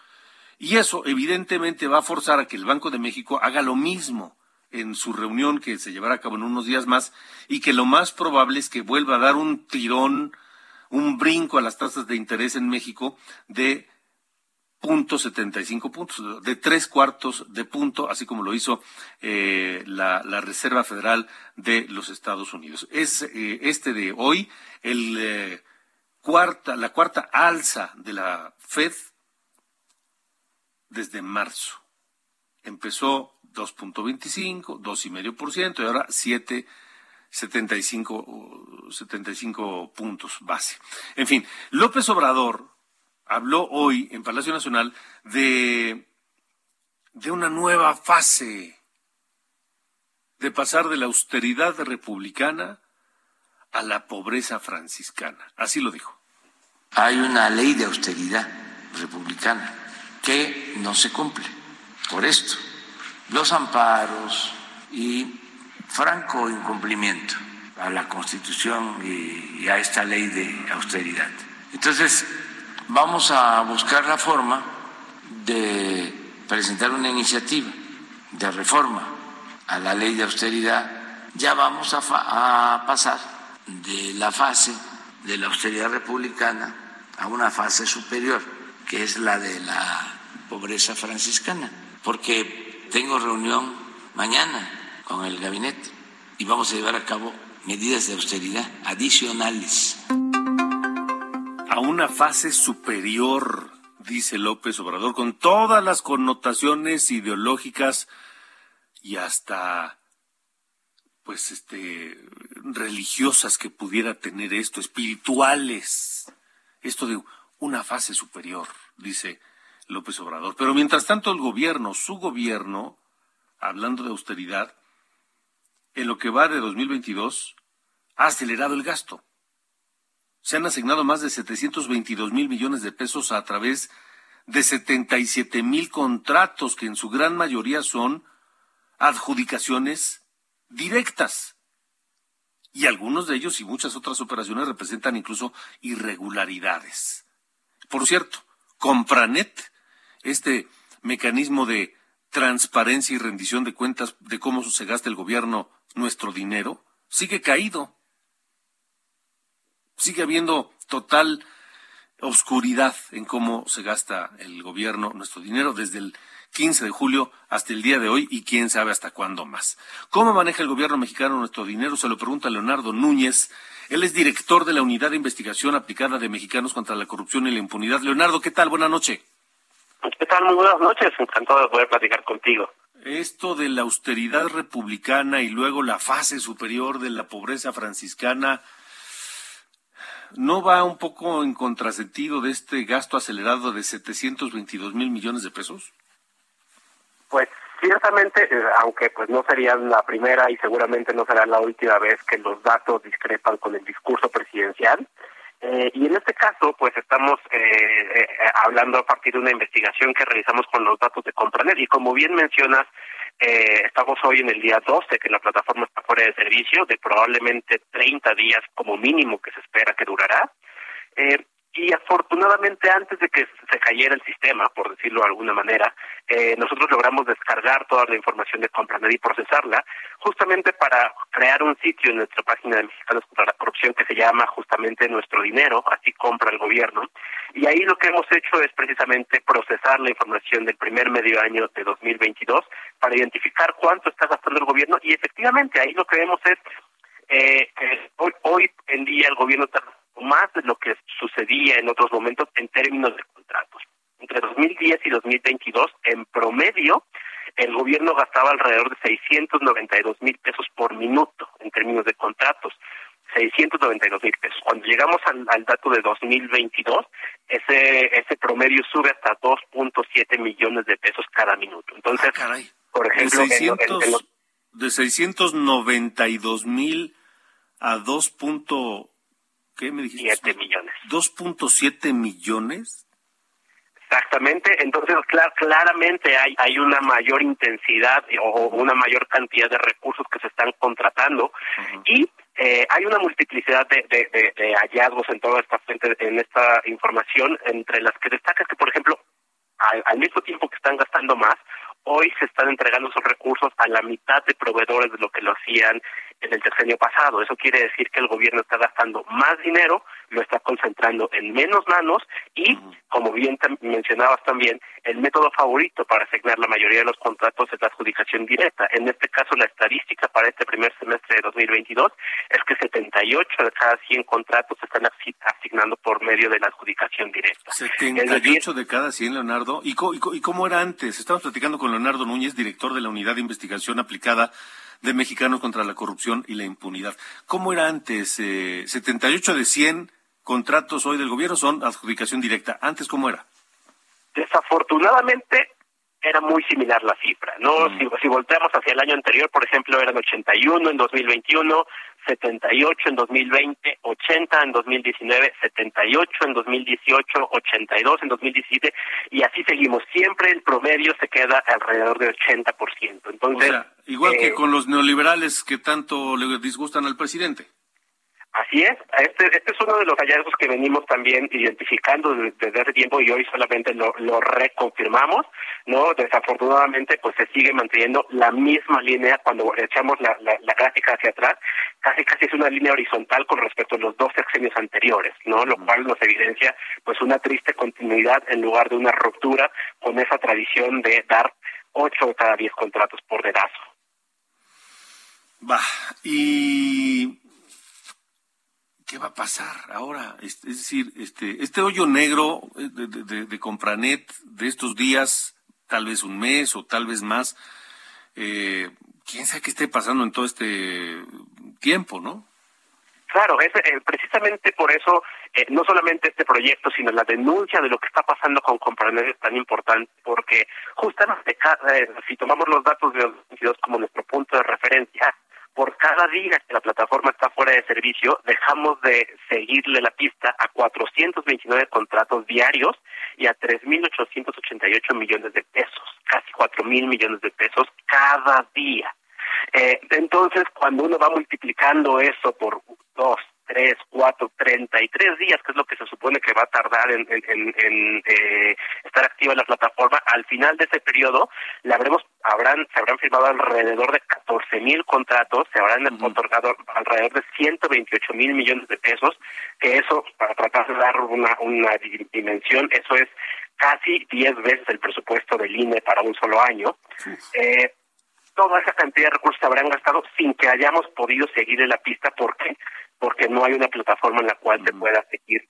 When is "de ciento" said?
457.33-457.89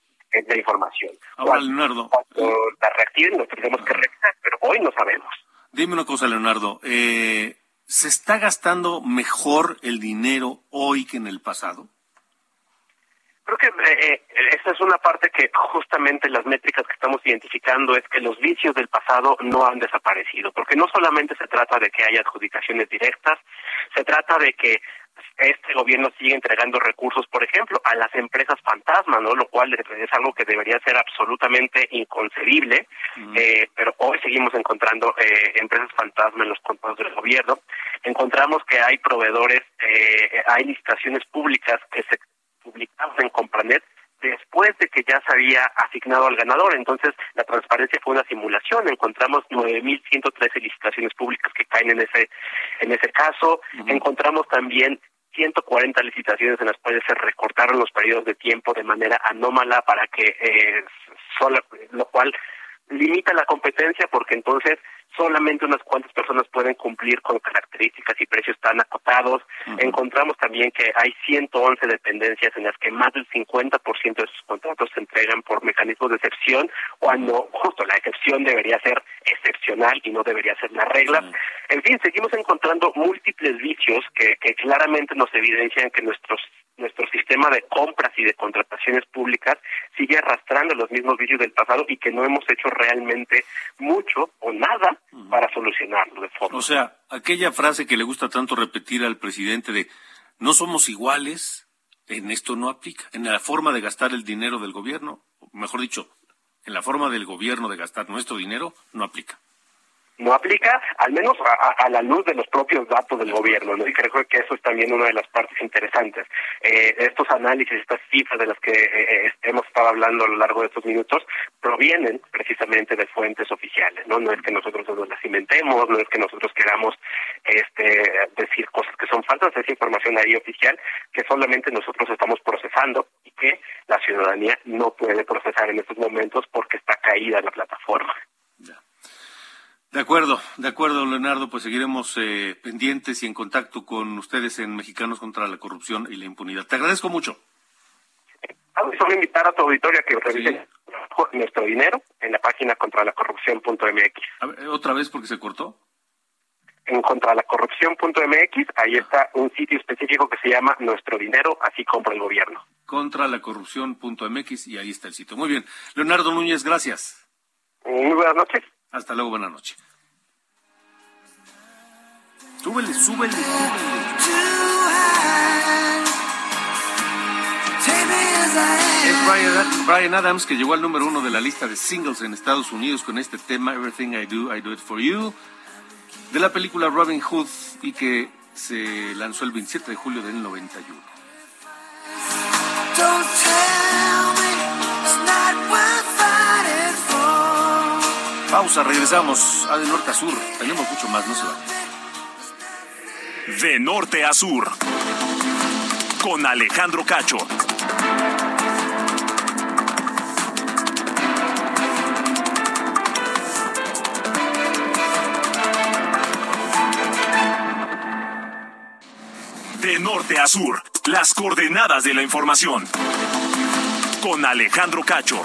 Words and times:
la 0.48 0.56
información. 0.56 1.12
Ahora, 1.36 1.60
Leonardo. 1.60 2.08
Cuando 2.08 2.52
la 2.82 2.90
reactiven, 2.90 3.38
nos 3.38 3.46
tendremos 3.46 3.80
que 3.82 3.92
reactivar, 3.92 4.34
pero 4.42 4.58
hoy 4.62 4.80
no 4.80 4.90
sabemos. 4.90 5.28
Dime 5.70 5.92
una 5.92 6.04
cosa, 6.04 6.26
Leonardo. 6.26 6.80
Eh, 6.82 7.54
¿Se 7.86 8.08
está 8.08 8.38
gastando 8.38 9.00
mejor 9.02 9.76
el 9.82 10.00
dinero 10.00 10.64
hoy 10.70 11.06
que 11.06 11.18
en 11.18 11.28
el 11.28 11.40
pasado? 11.40 11.86
Creo 13.44 13.58
que 13.58 13.66
eh, 13.68 14.22
esa 14.58 14.70
es 14.72 14.80
una 14.80 14.96
parte 14.96 15.30
que 15.30 15.48
justamente 15.54 16.28
las 16.30 16.44
métricas 16.46 16.84
que 16.88 16.94
estamos 16.94 17.20
identificando 17.24 17.94
es 17.94 18.02
que 18.08 18.20
los 18.20 18.36
vicios 18.40 18.74
del 18.74 18.88
pasado 18.88 19.36
no 19.42 19.64
han 19.64 19.78
desaparecido, 19.78 20.50
porque 20.50 20.74
no 20.74 20.86
solamente 20.92 21.36
se 21.36 21.46
trata 21.46 21.78
de 21.78 21.90
que 21.90 22.02
haya 22.02 22.20
adjudicaciones 22.22 22.88
directas, 22.88 23.38
se 23.94 24.02
trata 24.02 24.38
de 24.38 24.54
que 24.54 24.80
este 25.38 25.74
gobierno 25.74 26.10
sigue 26.18 26.34
entregando 26.34 26.78
recursos, 26.78 27.26
por 27.26 27.42
ejemplo, 27.42 27.80
a 27.84 27.94
las 27.96 28.14
empresas 28.14 28.60
fantasma, 28.62 29.20
¿no? 29.20 29.34
Lo 29.34 29.46
cual 29.46 29.74
es 29.74 30.12
algo 30.12 30.32
que 30.32 30.44
debería 30.44 30.78
ser 30.84 30.96
absolutamente 30.96 31.88
inconcebible, 31.90 32.86
mm. 33.16 33.34
eh, 33.36 33.68
pero 33.74 33.94
hoy 33.98 34.18
seguimos 34.20 34.54
encontrando 34.54 35.14
eh, 35.18 35.52
empresas 35.56 35.90
fantasma 35.96 36.44
en 36.44 36.50
los 36.50 36.60
contratos 36.60 36.98
del 36.98 37.14
gobierno. 37.14 37.58
Encontramos 38.02 38.64
que 38.64 38.78
hay 38.78 38.98
proveedores, 38.98 39.62
eh, 39.80 40.42
hay 40.46 40.64
licitaciones 40.64 41.24
públicas 41.26 41.80
que 41.90 42.02
se 42.02 42.18
publicadas 42.62 43.18
en 43.18 43.28
Compranet 43.28 43.84
después 44.30 44.70
de 44.78 44.88
que 44.88 45.02
ya 45.06 45.22
se 45.26 45.32
había 45.32 45.64
asignado 45.76 46.26
al 46.26 46.36
ganador. 46.36 46.74
Entonces, 46.74 47.12
la 47.34 47.44
transparencia 47.44 48.00
fue 48.02 48.14
una 48.14 48.24
simulación. 48.28 48.88
Encontramos 48.88 49.44
9.113 49.50 50.62
licitaciones 50.62 51.14
públicas 51.14 51.52
que 51.54 51.64
caen 51.66 51.90
en 51.90 52.00
ese 52.00 52.28
en 52.80 52.92
ese 52.92 53.10
caso. 53.10 53.60
Uh 53.74 53.78
-huh. 53.78 53.92
Encontramos 53.92 54.46
también 54.48 55.00
140 55.34 56.02
licitaciones 56.02 56.60
en 56.60 56.66
las 56.66 56.78
cuales 56.78 57.02
se 57.06 57.14
recortaron 57.14 57.78
los 57.78 57.90
periodos 57.90 58.24
de 58.24 58.34
tiempo 58.34 58.72
de 58.72 58.84
manera 58.84 59.20
anómala 59.24 59.82
para 59.82 60.06
que, 60.06 60.36
eh, 60.40 60.84
solo, 61.38 61.58
lo 61.90 62.04
cual 62.06 62.32
limita 62.88 63.32
la 63.34 63.44
competencia 63.44 64.06
porque 64.08 64.34
entonces 64.34 64.78
solamente 65.16 65.64
unas 65.64 65.82
cuantas 65.82 66.12
personas 66.12 66.46
pueden 66.48 66.74
cumplir 66.74 67.20
con 67.22 67.38
características 67.38 68.20
y 68.20 68.26
precios 68.26 68.58
tan 68.60 68.80
acotados. 68.80 69.42
Uh 69.66 69.70
-huh. 69.70 69.84
Encontramos 69.84 70.36
también 70.38 70.70
que 70.70 70.92
hay 70.96 71.14
111 71.26 71.86
dependencias 71.86 72.52
en 72.56 72.64
las 72.64 72.76
que 72.78 72.90
más 72.90 73.12
del 73.12 73.26
50% 73.28 74.22
de 74.22 74.26
sus 74.26 74.42
contratos 74.46 74.90
se 74.94 75.00
entregan 75.00 75.42
por 75.42 75.64
mecanismos 75.64 76.10
de 76.10 76.16
excepción, 76.16 76.70
cuando 76.98 77.48
justo 77.52 77.84
la 77.84 77.94
excepción 77.96 78.44
debería 78.44 78.78
ser 78.80 79.02
excepcional 79.24 80.00
y 80.04 80.10
no 80.10 80.22
debería 80.22 80.54
ser 80.56 80.72
la 80.72 80.84
regla. 80.84 81.20
Uh 81.20 81.24
-huh. 81.24 81.36
En 81.70 81.82
fin, 81.82 81.98
seguimos 82.02 82.32
encontrando 82.32 82.92
múltiples 82.94 83.56
vicios 83.58 84.04
que, 84.14 84.36
que 84.40 84.54
claramente 84.54 85.14
nos 85.14 85.32
evidencian 85.34 85.90
que 85.90 86.02
nuestros 86.02 86.40
nuestro 86.76 87.06
sistema 87.08 87.48
de 87.50 87.62
compras 87.62 88.12
y 88.16 88.24
de 88.24 88.34
contrataciones 88.34 89.04
públicas 89.06 89.56
sigue 89.96 90.18
arrastrando 90.18 90.74
los 90.74 90.90
mismos 90.90 91.16
vicios 91.16 91.38
del 91.38 91.52
pasado 91.52 91.84
y 91.88 91.96
que 91.96 92.10
no 92.10 92.24
hemos 92.24 92.44
hecho 92.48 92.68
realmente 92.68 93.44
mucho 93.78 94.30
o 94.40 94.52
nada 94.52 94.98
uh 95.12 95.16
-huh. 95.16 95.30
para 95.30 95.52
solucionarlo 95.52 96.22
de 96.22 96.28
forma. 96.30 96.58
O 96.58 96.62
sea, 96.62 96.96
aquella 97.08 97.52
frase 97.52 97.86
que 97.86 97.96
le 97.96 98.04
gusta 98.04 98.28
tanto 98.28 98.56
repetir 98.56 99.04
al 99.04 99.18
presidente 99.18 99.72
de 99.72 99.88
no 100.38 100.52
somos 100.52 100.88
iguales, 100.88 101.68
en 102.08 102.30
esto 102.30 102.56
no 102.56 102.68
aplica. 102.68 103.04
En 103.12 103.24
la 103.24 103.38
forma 103.38 103.72
de 103.72 103.80
gastar 103.80 104.12
el 104.12 104.24
dinero 104.24 104.58
del 104.58 104.72
gobierno, 104.72 105.24
mejor 105.52 105.80
dicho, 105.80 106.08
en 106.66 106.74
la 106.74 106.82
forma 106.82 107.08
del 107.10 107.24
gobierno 107.24 107.68
de 107.68 107.76
gastar 107.76 108.08
nuestro 108.10 108.36
dinero, 108.36 108.74
no 108.92 109.04
aplica 109.04 109.38
no 110.18 110.32
aplica, 110.32 110.80
al 110.98 111.12
menos 111.12 111.36
a, 111.40 111.88
la 111.88 112.02
luz 112.02 112.24
de 112.24 112.34
los 112.34 112.46
propios 112.46 112.86
datos 112.88 113.18
del 113.18 113.32
gobierno, 113.32 113.76
¿no? 113.76 113.86
Y 113.86 113.92
creo 113.92 114.24
que 114.26 114.38
eso 114.38 114.54
es 114.54 114.62
también 114.62 114.92
una 114.92 115.06
de 115.06 115.12
las 115.12 115.26
partes 115.28 115.60
interesantes. 115.60 116.26
Eh, 116.60 116.94
estos 116.98 117.28
análisis, 117.30 117.80
estas 117.80 118.00
cifras 118.10 118.38
de 118.38 118.46
las 118.46 118.58
que 118.60 118.72
eh, 118.72 119.32
hemos 119.42 119.66
estado 119.66 119.88
hablando 119.88 120.24
a 120.24 120.28
lo 120.28 120.36
largo 120.36 120.60
de 120.60 120.68
estos 120.68 120.84
minutos, 120.84 121.24
provienen 121.60 122.20
precisamente 122.30 122.96
de 122.96 123.06
fuentes 123.08 123.50
oficiales, 123.50 124.06
¿no? 124.06 124.20
No 124.20 124.30
es 124.32 124.40
que 124.42 124.52
nosotros 124.52 124.86
nos 124.88 125.08
las 125.08 125.24
inventemos, 125.24 125.88
no 125.88 125.98
es 125.98 126.08
que 126.08 126.18
nosotros 126.18 126.52
queramos 126.54 126.94
este, 127.44 128.28
decir 128.36 128.70
cosas 128.70 128.94
que 128.96 129.06
son 129.06 129.22
falsas, 129.24 129.56
es 129.56 129.68
información 129.68 130.16
ahí 130.18 130.36
oficial 130.36 130.78
que 131.12 131.24
solamente 131.26 131.70
nosotros 131.70 132.08
estamos 132.10 132.40
procesando 132.40 133.08
y 133.24 133.30
que 133.32 133.60
la 133.88 133.98
ciudadanía 133.98 134.58
no 134.64 134.94
puede 134.94 135.24
procesar 135.24 135.70
en 135.70 135.80
estos 135.80 135.98
momentos 135.98 136.44
porque 136.52 136.76
está 136.76 136.94
caída 136.96 137.40
la 137.40 137.50
plataforma. 137.50 138.14
De 139.94 140.00
acuerdo, 140.00 140.40
de 140.56 140.66
acuerdo, 140.66 141.06
Leonardo, 141.06 141.48
pues 141.48 141.62
seguiremos 141.62 142.16
eh, 142.16 142.56
pendientes 142.60 143.22
y 143.22 143.26
en 143.26 143.32
contacto 143.32 143.86
con 143.86 144.18
ustedes 144.18 144.58
en 144.58 144.74
Mexicanos 144.74 145.20
contra 145.20 145.46
la 145.46 145.58
Corrupción 145.58 146.08
y 146.10 146.16
la 146.16 146.24
Impunidad. 146.24 146.66
Te 146.66 146.74
agradezco 146.74 147.08
mucho. 147.08 147.38
Solo 148.98 149.14
invitar 149.14 149.46
a 149.46 149.52
tu 149.52 149.62
auditorio 149.62 150.00
a 150.00 150.02
que 150.02 150.16
revise 150.16 150.50
sí. 150.50 151.38
nuestro 151.38 151.64
dinero 151.64 152.02
en 152.20 152.32
la 152.32 152.40
página 152.40 152.74
contralacorrupción.mx. 152.74 154.66
¿Otra 154.68 154.94
vez 154.94 155.08
porque 155.10 155.28
se 155.28 155.38
cortó? 155.38 155.78
En 156.86 157.00
contralacorrupción.mx, 157.00 158.66
ahí 158.74 158.94
está 158.96 159.30
un 159.34 159.52
sitio 159.52 159.78
específico 159.78 160.28
que 160.28 160.38
se 160.42 160.48
llama 160.48 160.76
Nuestro 160.80 161.18
Dinero, 161.18 161.56
así 161.60 161.84
compra 161.84 162.14
el 162.14 162.20
gobierno. 162.20 162.66
Contralacorrupción.mx 162.86 164.66
y 164.66 164.76
ahí 164.76 164.90
está 164.90 165.06
el 165.06 165.14
sitio. 165.14 165.36
Muy 165.36 165.48
bien. 165.48 165.64
Leonardo 165.94 166.34
Núñez, 166.34 166.64
gracias. 166.64 167.28
Muy 167.84 168.12
buenas 168.12 168.34
noches. 168.34 168.73
Hasta 168.94 169.12
luego, 169.12 169.30
buenas 169.30 169.50
noches. 169.50 169.76
Súbele, 172.62 172.94
súbele, 172.94 173.32
súbele. 173.32 173.44
Es 179.04 179.26
Brian, 179.28 179.86
Brian 179.86 180.14
Adams 180.14 180.46
que 180.46 180.54
llegó 180.54 180.74
al 180.74 180.80
número 180.80 181.06
uno 181.06 181.22
de 181.22 181.30
la 181.30 181.40
lista 181.40 181.66
de 181.66 181.74
singles 181.74 182.22
en 182.22 182.34
Estados 182.34 182.70
Unidos 182.70 183.02
con 183.02 183.18
este 183.18 183.36
tema 183.36 183.74
Everything 183.74 184.12
I 184.12 184.26
Do, 184.26 184.54
I 184.54 184.60
Do 184.60 184.72
It 184.72 184.78
For 184.78 185.00
You 185.00 185.34
de 186.32 186.38
la 186.38 186.52
película 186.52 186.88
Robin 186.88 187.20
Hood 187.20 187.48
y 187.82 187.92
que 187.92 188.30
se 188.54 189.12
lanzó 189.16 189.44
el 189.44 189.50
27 189.50 189.90
de 189.90 189.96
julio 189.96 190.22
del 190.22 190.40
91. 190.40 191.00
Pausa, 198.54 198.84
regresamos 198.84 199.66
a 199.68 199.78
de 199.78 199.86
norte 199.88 200.12
a 200.12 200.14
sur. 200.14 200.32
Tenemos 200.60 200.88
mucho 200.88 201.08
más, 201.08 201.26
no 201.26 201.34
se 201.34 201.42
va. 201.42 201.56
De 203.60 203.80
norte 203.80 204.24
a 204.24 204.32
sur. 204.32 204.70
Con 206.22 206.46
Alejandro 206.46 207.04
Cacho. 207.04 207.38
De 219.80 219.98
norte 219.98 220.38
a 220.38 220.46
sur, 220.46 220.80
las 221.06 221.34
coordenadas 221.34 222.04
de 222.04 222.14
la 222.14 222.22
información. 222.22 222.86
Con 224.22 224.44
Alejandro 224.44 225.02
Cacho. 225.02 225.44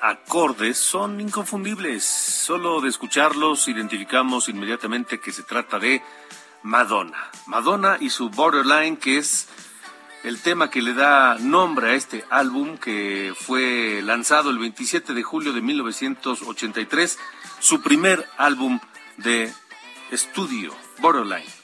Acordes 0.00 0.78
son 0.78 1.20
inconfundibles. 1.20 2.04
Solo 2.04 2.80
de 2.80 2.88
escucharlos 2.88 3.68
identificamos 3.68 4.48
inmediatamente 4.48 5.20
que 5.20 5.32
se 5.32 5.42
trata 5.42 5.78
de 5.78 6.02
Madonna. 6.62 7.30
Madonna 7.46 7.98
y 8.00 8.10
su 8.10 8.30
Borderline, 8.30 8.96
que 8.96 9.18
es 9.18 9.48
el 10.22 10.40
tema 10.40 10.70
que 10.70 10.80
le 10.80 10.94
da 10.94 11.36
nombre 11.38 11.90
a 11.90 11.94
este 11.94 12.24
álbum 12.30 12.78
que 12.78 13.34
fue 13.36 14.00
lanzado 14.02 14.50
el 14.50 14.58
27 14.58 15.12
de 15.12 15.22
julio 15.22 15.52
de 15.52 15.60
1983, 15.60 17.18
su 17.60 17.82
primer 17.82 18.26
álbum 18.38 18.80
de 19.18 19.52
estudio, 20.10 20.74
Borderline. 21.00 21.63